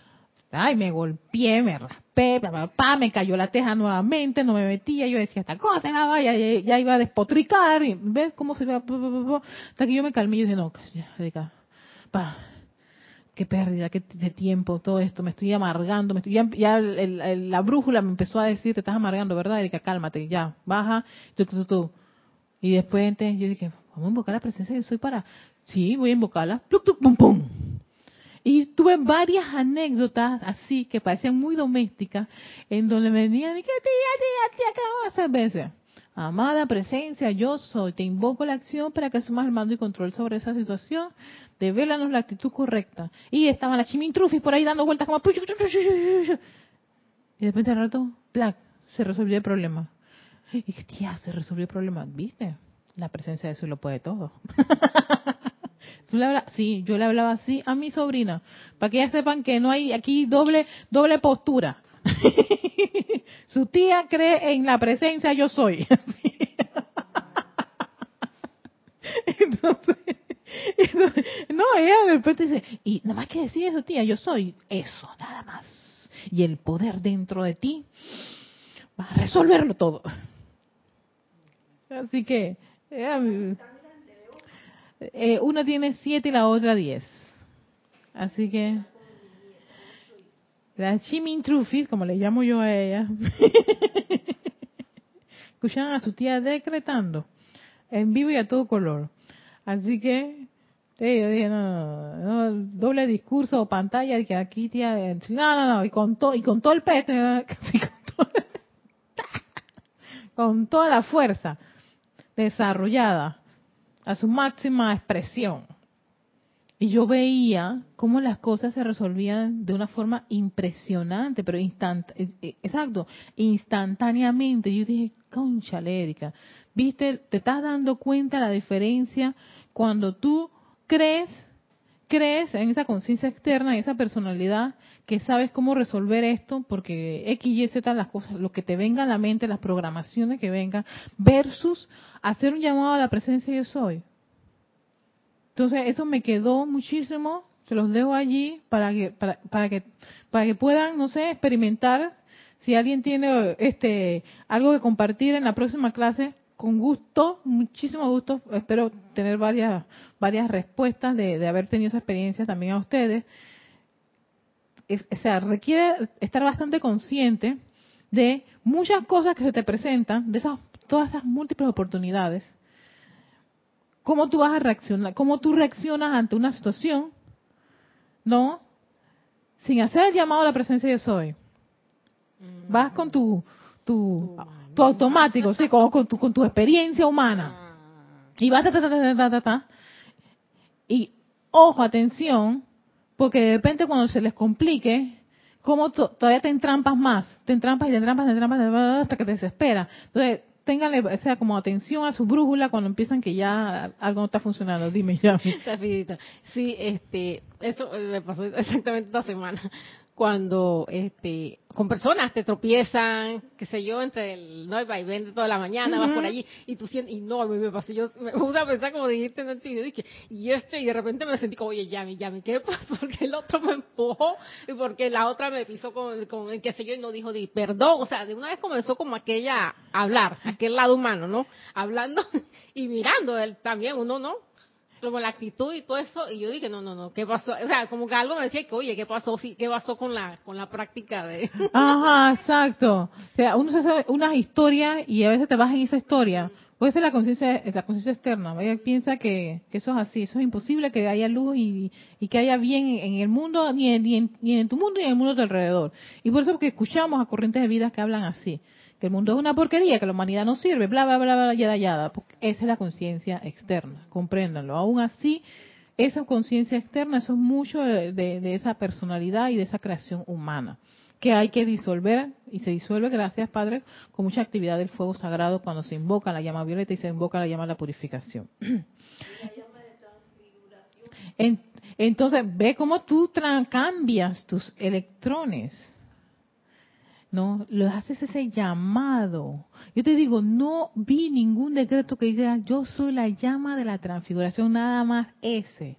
[0.52, 1.80] ay, me golpeé, me
[2.14, 5.90] me cayó la teja nuevamente, no me metía, yo decía, esta cosa
[6.20, 10.36] ya, ya, iba a despotricar, y ves cómo se va, hasta que yo me calmé
[10.36, 11.52] y dije, no, ya,
[12.10, 12.36] pa,
[13.34, 18.02] qué pérdida, qué de tiempo, todo esto, me estoy amargando, me estoy, ya, la brújula
[18.02, 19.60] me empezó a decir, te estás amargando, ¿verdad?
[19.60, 21.04] Erika, cálmate, ya, baja,
[21.34, 21.90] tú, tú, tú.
[22.60, 25.24] Y después yo dije, vamos a invocar la presencia de soy para,
[25.64, 26.60] sí, voy a invocarla,
[27.00, 27.42] pum, pum.
[28.44, 32.28] Y tuve varias anécdotas así que parecían muy domésticas,
[32.68, 35.70] en donde venían y que tía, tía, tía, ¿qué hacer veces?
[36.14, 40.12] Amada presencia, yo soy, te invoco la acción para que asumas el mando y control
[40.12, 41.08] sobre esa situación,
[41.58, 43.10] devélanos la actitud correcta.
[43.30, 45.22] Y estaban las chimintrufis por ahí dando vueltas como...
[47.38, 48.56] Y de repente al rato, black,
[48.88, 49.88] se resolvió el problema.
[50.52, 52.04] Y dije, tía, se resolvió el problema.
[52.06, 52.56] ¿Viste?
[52.96, 54.32] La presencia de eso lo puede todo.
[56.54, 58.42] sí, yo le hablaba así a mi sobrina,
[58.78, 61.82] para que ellas sepan que no hay aquí doble, doble postura.
[63.48, 65.86] Su tía cree en la presencia yo soy.
[69.38, 69.96] entonces,
[71.48, 75.08] no, ella de repente dice, y nada más que decir eso, tía, yo soy eso,
[75.18, 76.10] nada más.
[76.30, 77.84] Y el poder dentro de ti
[78.98, 80.02] va a resolverlo todo.
[81.90, 82.56] Así que,
[85.12, 87.04] eh, una tiene siete y la otra diez.
[88.14, 88.78] Así que...
[90.76, 93.08] la Chimintrufis, como le llamo yo a ella,
[95.54, 97.26] escuchaban a su tía decretando
[97.90, 99.08] en vivo y a todo color.
[99.64, 100.46] Así que
[100.98, 104.96] yo dije, no, no, no, doble discurso o pantalla, que aquí tía,
[105.28, 107.12] no, no, no, y con, todo y con todo el pecho,
[108.16, 108.28] con,
[110.34, 111.58] con toda la fuerza
[112.36, 113.41] desarrollada
[114.04, 115.64] a su máxima expresión.
[116.78, 123.06] Y yo veía cómo las cosas se resolvían de una forma impresionante, pero instant, exacto,
[123.36, 124.74] instantáneamente.
[124.74, 126.34] Yo dije, concha Erika,
[126.74, 129.36] viste, te estás dando cuenta la diferencia
[129.72, 130.50] cuando tú
[130.88, 131.30] crees,
[132.12, 134.74] crees en esa conciencia externa, en esa personalidad
[135.06, 139.04] que sabes cómo resolver esto, porque X, Y, Z, las cosas, lo que te venga
[139.04, 140.84] a la mente, las programaciones que vengan,
[141.16, 141.88] versus
[142.20, 144.02] hacer un llamado a la presencia yo soy.
[145.54, 149.82] Entonces, eso me quedó muchísimo, se los dejo allí para que, para, para que,
[150.30, 152.12] para que puedan, no sé, experimentar.
[152.60, 158.40] Si alguien tiene este algo que compartir en la próxima clase, con gusto, muchísimo gusto.
[158.52, 159.84] Espero tener varias,
[160.20, 163.24] varias respuestas de, haber tenido esa experiencia también a ustedes.
[164.88, 167.58] o sea, requiere estar bastante consciente
[168.12, 172.44] de muchas cosas que se te presentan, de esas, todas esas múltiples oportunidades.
[174.04, 177.10] Cómo tú vas a reaccionar, cómo tú reaccionas ante una situación,
[178.24, 178.60] ¿no?
[179.64, 181.34] Sin hacer el llamado a la presencia de soy.
[182.68, 183.42] Vas con tu,
[183.82, 184.36] tu,
[184.74, 187.76] tu automático, sí, con, con, tu, con tu experiencia humana.
[188.38, 189.66] Y vas, ta, ta, ta, ta,
[190.88, 191.12] Y,
[191.50, 192.64] ojo, atención,
[193.16, 195.18] porque de repente cuando se les complique,
[195.60, 198.60] como todavía te entrampas más, te entrampas y te entrampas, te entrampas,
[199.02, 199.88] hasta que te desespera.
[200.06, 204.26] Entonces, ténganle, o sea, como atención a su brújula cuando empiezan que ya algo no
[204.26, 204.90] está funcionando.
[204.90, 205.38] Dime, ya.
[206.52, 209.60] Sí, este, eso me pasó exactamente esta semana
[210.14, 215.32] cuando este con personas te tropiezan, qué sé yo, entre el no el vaivén de
[215.32, 217.94] toda la mañana, vas por allí y tú sientes, y no, a mí me pasó,
[217.94, 220.92] yo me puse a pensar como dijiste antes, y yo dije, y este, y de
[220.92, 222.94] repente me sentí como, oye, Yami, Yami, ¿qué pasó?
[223.00, 224.36] Porque el otro me empujó
[224.68, 227.46] y porque la otra me pisó con, con qué sé yo, y no dijo di
[227.46, 231.46] perdón, o sea, de una vez comenzó como aquella a hablar, aquel lado humano, ¿no?
[231.72, 232.22] Hablando
[232.74, 234.51] y mirando, él también, uno, ¿no?
[235.02, 237.52] Como la actitud y todo eso, y yo dije, no, no, no, ¿qué pasó?
[237.52, 239.36] O sea, como que algo me decía que, oye, ¿qué pasó?
[239.36, 241.50] Sí, ¿qué pasó con la con la práctica de...?
[241.72, 243.10] Ajá, exacto.
[243.12, 246.50] O sea, uno se hace unas historias y a veces te vas en esa historia.
[246.78, 248.56] Puede ser la conciencia la conciencia externa.
[248.60, 251.90] Ella piensa que, eso es así, eso es imposible que haya luz y,
[252.28, 255.04] que haya bien en el mundo, ni en, ni, en, ni en tu mundo ni
[255.04, 255.92] en el mundo de alrededor.
[256.22, 258.60] Y por eso porque escuchamos a corrientes de vida que hablan así
[259.02, 261.54] que el mundo es una porquería, que la humanidad no sirve, bla, bla, bla, bla,
[261.54, 262.12] yada, yada.
[262.40, 264.76] Esa es la conciencia externa, compréndanlo.
[264.76, 265.42] Aún así,
[265.96, 270.78] esa conciencia externa, eso es mucho de, esa personalidad y de esa creación humana,
[271.18, 273.82] que hay que disolver, y se disuelve, gracias Padre,
[274.12, 277.40] con mucha actividad del fuego sagrado cuando se invoca la llama violeta y se invoca
[277.40, 278.48] la llama de la purificación.
[281.98, 283.32] entonces, ve cómo tú
[283.68, 285.91] cambias tus electrones
[287.32, 287.66] ¿no?
[287.70, 289.64] Le haces ese llamado.
[289.96, 293.98] Yo te digo, no vi ningún decreto que diga, yo soy la llama de la
[293.98, 295.96] transfiguración, nada más ese.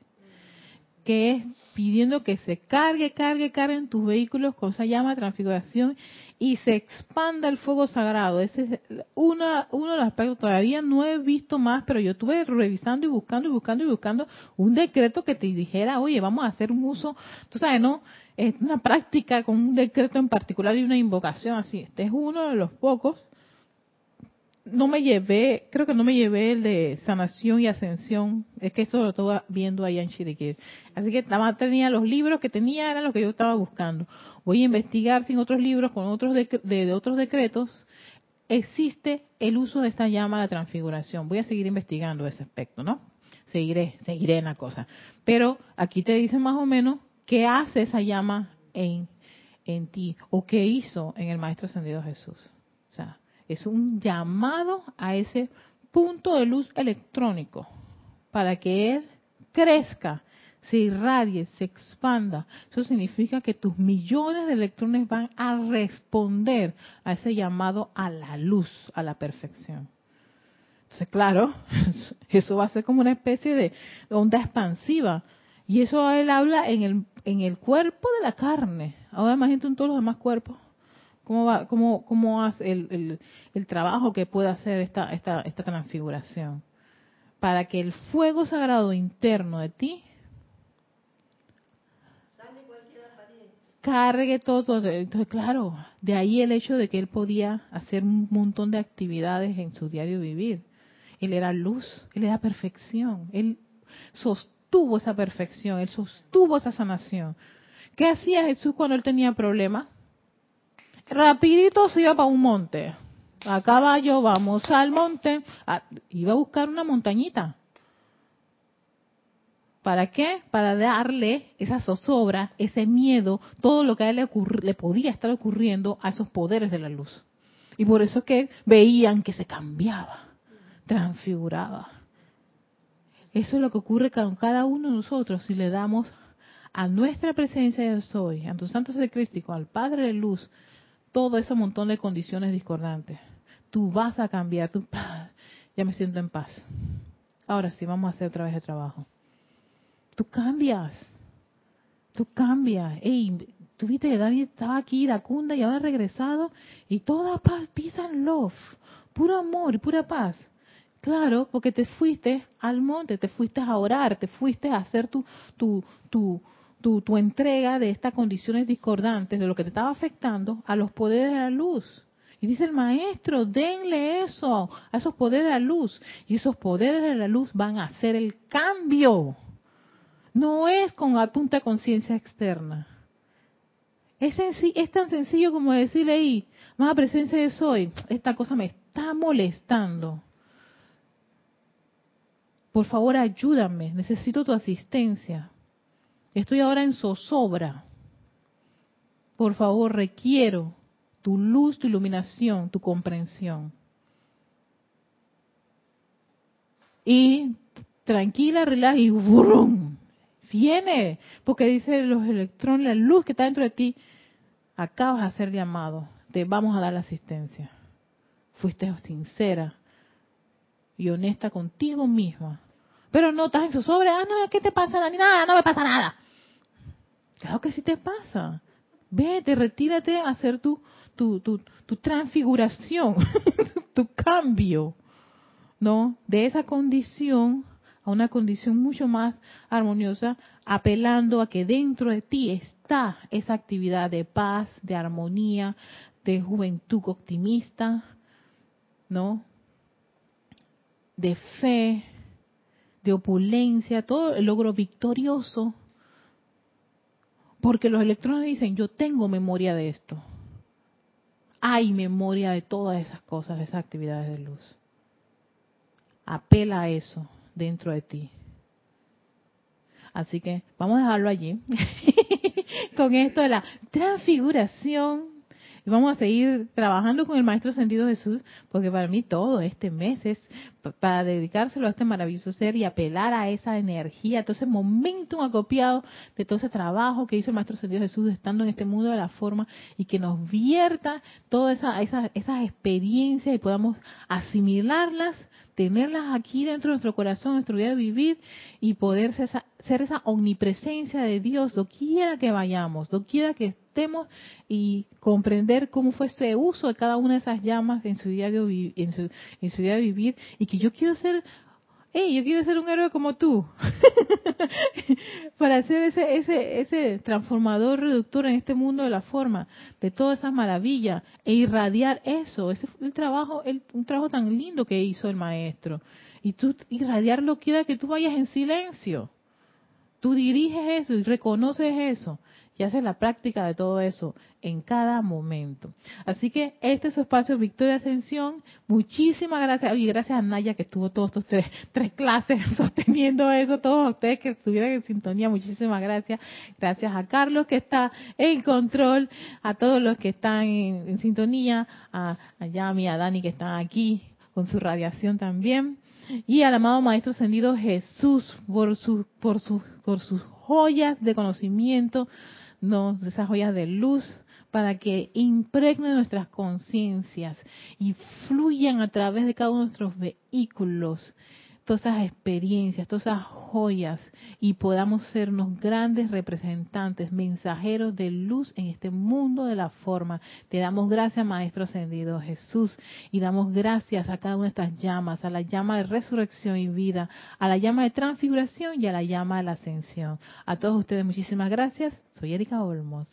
[1.04, 5.16] Que es pidiendo que se cargue, cargue, cargue en tus vehículos con esa llama de
[5.18, 5.98] transfiguración
[6.44, 8.42] y se expanda el fuego sagrado.
[8.42, 8.80] Ese es
[9.16, 10.40] una, uno de los aspectos.
[10.40, 14.28] Todavía no he visto más, pero yo estuve revisando y buscando y buscando y buscando
[14.58, 17.16] un decreto que te dijera, oye, vamos a hacer un uso,
[17.48, 18.02] tú sabes, ¿no?
[18.36, 21.80] Es una práctica con un decreto en particular y una invocación así.
[21.80, 23.24] Este es uno de los pocos.
[24.66, 28.46] No me llevé, creo que no me llevé el de sanación y ascensión.
[28.62, 30.56] Es que esto lo estaba viendo allá en Chiriquí.
[30.96, 34.08] Así que nada más tenía los libros que tenía, eran los que yo estaba buscando.
[34.46, 37.70] Voy a investigar sin otros libros, con otros de, otros decretos,
[38.48, 41.28] existe el uso de esta llama a la transfiguración.
[41.28, 43.02] Voy a seguir investigando ese aspecto, ¿no?
[43.48, 44.88] Seguiré, seguiré en la cosa.
[45.26, 49.10] Pero aquí te dicen más o menos qué hace esa llama en,
[49.66, 52.50] en ti o qué hizo en el Maestro Ascendido Jesús.
[52.90, 53.18] O sea,
[53.54, 55.50] es un llamado a ese
[55.92, 57.68] punto de luz electrónico
[58.32, 59.10] para que él
[59.52, 60.24] crezca
[60.70, 66.74] se irradie, se expanda, eso significa que tus millones de electrones van a responder
[67.04, 69.90] a ese llamado a la luz, a la perfección.
[70.84, 71.54] Entonces, claro,
[72.30, 73.74] eso va a ser como una especie de
[74.10, 75.24] onda expansiva.
[75.66, 78.96] Y eso él habla en el, en el cuerpo de la carne.
[79.12, 80.58] Ahora imagínate en todos los demás cuerpos.
[81.24, 83.20] ¿Cómo, va, cómo, cómo hace el,
[83.68, 86.62] trabajo que puede hacer esta, esta, esta transfiguración?
[87.40, 90.04] Para que el fuego sagrado interno de ti
[93.84, 94.84] cargue todo.
[94.88, 99.58] Entonces, claro, de ahí el hecho de que él podía hacer un montón de actividades
[99.60, 100.64] en su diario vivir.
[101.20, 103.60] Él era luz, él era perfección, él
[104.14, 107.36] sostuvo esa perfección, él sostuvo esa sanación.
[107.96, 109.88] ¿Qué hacía Jesús cuando él tenía problemas?
[111.14, 112.96] Rapidito se iba para un monte.
[113.46, 115.44] A caballo, vamos al monte.
[116.10, 117.56] iba a buscar una montañita.
[119.84, 120.42] ¿Para qué?
[120.50, 124.30] Para darle esa zozobra, ese miedo, todo lo que a él le,
[124.62, 127.24] le podía estar ocurriendo a esos poderes de la luz.
[127.78, 130.30] Y por eso que veían que se cambiaba,
[130.88, 131.90] transfiguraba.
[133.34, 136.12] Eso es lo que ocurre con cada uno de nosotros si le damos
[136.72, 140.50] a nuestra presencia de soy, a tu santo ser crístico, al Padre de Luz,
[141.14, 143.18] todo ese montón de condiciones discordantes.
[143.70, 144.86] Tú vas a cambiar, tú,
[145.78, 146.66] ya me siento en paz.
[147.48, 149.06] Ahora sí, vamos a hacer otra vez el trabajo.
[150.16, 150.94] Tú cambias.
[152.14, 153.00] Tú cambias.
[153.02, 156.52] Ey, tú viste que Dani estaba aquí, cunda y ahora ha regresado.
[156.90, 158.54] Y toda paz, peace and love.
[159.14, 160.50] Puro amor y pura paz.
[161.00, 165.26] Claro, porque te fuiste al monte, te fuiste a orar, te fuiste a hacer tu,
[165.58, 166.42] tu, tu,
[166.84, 170.92] tu, tu entrega de estas condiciones discordantes, de lo que te estaba afectando, a los
[170.92, 172.06] poderes de la luz.
[172.42, 176.02] Y dice el maestro, denle eso, a esos poderes de la luz.
[176.28, 179.38] Y esos poderes de la luz van a hacer el cambio.
[180.34, 182.86] No es con la punta de conciencia externa.
[184.20, 184.38] Es,
[184.76, 190.22] es tan sencillo como decirle ahí, más presencia de soy, esta cosa me está molestando.
[192.74, 195.50] Por favor, ayúdame, necesito tu asistencia.
[196.34, 197.86] Estoy ahora en zozobra.
[199.36, 200.74] Por favor, requiero
[201.22, 203.72] tu luz, tu iluminación, tu comprensión.
[207.06, 207.56] Y
[208.04, 209.98] tranquila, relaja y burrum,
[210.52, 213.96] viene, porque dice los electrones, la luz que está dentro de ti,
[214.76, 217.72] acabas de ser llamado, te vamos a dar la asistencia.
[218.54, 219.76] Fuiste sincera
[220.98, 222.62] y honesta contigo misma.
[223.12, 225.10] Pero no estás en su sobre, ah, no, ¿qué te pasa?
[225.10, 226.16] Nada, no me pasa nada.
[227.40, 228.62] Claro que sí te pasa.
[229.10, 230.82] Vete, retírate a hacer tu,
[231.16, 233.16] tu, tu, tu transfiguración,
[233.94, 234.96] tu cambio,
[235.80, 236.18] ¿no?
[236.28, 237.66] De esa condición
[238.04, 239.36] a una condición mucho más
[239.70, 245.76] armoniosa, apelando a que dentro de ti está esa actividad de paz, de armonía,
[246.26, 248.04] de juventud optimista,
[249.10, 249.44] ¿no?
[251.16, 252.04] De fe,
[253.04, 255.74] de opulencia, todo el logro victorioso.
[257.64, 260.22] Porque los electrones dicen, yo tengo memoria de esto.
[261.62, 264.78] Hay memoria de todas esas cosas, de esas actividades de luz.
[266.26, 268.30] Apela a eso dentro de ti.
[270.12, 271.62] Así que vamos a dejarlo allí
[272.98, 275.33] con esto de la transfiguración.
[275.86, 279.92] Y vamos a seguir trabajando con el Maestro Sentido Jesús, porque para mí todo este
[279.92, 280.40] mes es
[281.00, 286.04] para dedicárselo a este maravilloso ser y apelar a esa energía, ese momentum acopiado
[286.38, 289.18] de todo ese trabajo que hizo el Maestro Sentido Jesús estando en este mundo de
[289.18, 289.68] la forma
[289.98, 291.80] y que nos vierta todas
[292.34, 293.98] esas experiencias y podamos
[294.30, 295.36] asimilarlas
[295.76, 298.40] tenerlas aquí dentro de nuestro corazón, nuestro día de vivir
[298.80, 303.76] y poder ser esa, omnipresencia de Dios, doquiera que vayamos, doquiera que
[304.68, 308.50] y comprender cómo fue ese uso de cada una de esas llamas en su día
[308.50, 309.12] de, en
[309.72, 311.44] su, día de vivir y que yo quiero ser
[312.16, 313.66] hey, yo quiero ser un héroe como tú,
[315.58, 319.68] para ser ese, ese, ese transformador reductor en este mundo de la forma,
[320.00, 324.48] de todas esas maravillas, e irradiar eso, ese fue el trabajo, el, un trabajo tan
[324.56, 326.02] lindo que hizo el maestro.
[326.44, 329.32] Y tú irradiarlo quiere que tú vayas en silencio.
[330.20, 332.38] Tú diriges eso y reconoces eso
[332.78, 335.94] y haces la práctica de todo eso en cada momento.
[336.26, 338.64] Así que este es su espacio Victoria Ascensión.
[338.88, 339.96] Muchísimas gracias.
[339.96, 343.80] Y gracias a Naya que estuvo todos estos tres, tres clases sosteniendo eso.
[343.80, 346.40] Todos ustedes que estuvieron en sintonía, muchísimas gracias.
[346.80, 349.30] Gracias a Carlos que está en control,
[349.62, 354.22] a todos los que están en, sintonía, a, a Yami, a Dani que están aquí
[354.54, 355.98] con su radiación también.
[356.48, 362.28] Y al amado Maestro Ascendido Jesús por, su, por, su, por sus joyas de conocimiento,
[362.84, 364.26] no, esas joyas de luz
[364.70, 367.58] para que impregnen nuestras conciencias
[367.98, 368.14] y
[368.48, 371.34] fluyan a través de cada uno de nuestros vehículos
[371.86, 374.20] todas esas experiencias, todas esas joyas
[374.60, 380.42] y podamos ser unos grandes representantes, mensajeros de luz en este mundo de la forma.
[380.70, 382.98] Te damos gracias, Maestro Ascendido Jesús,
[383.32, 386.88] y damos gracias a cada una de estas llamas, a la llama de resurrección y
[386.88, 387.30] vida,
[387.60, 390.40] a la llama de transfiguración y a la llama de la ascensión.
[390.66, 392.14] A todos ustedes muchísimas gracias.
[392.40, 393.28] Soy Erika Olmos.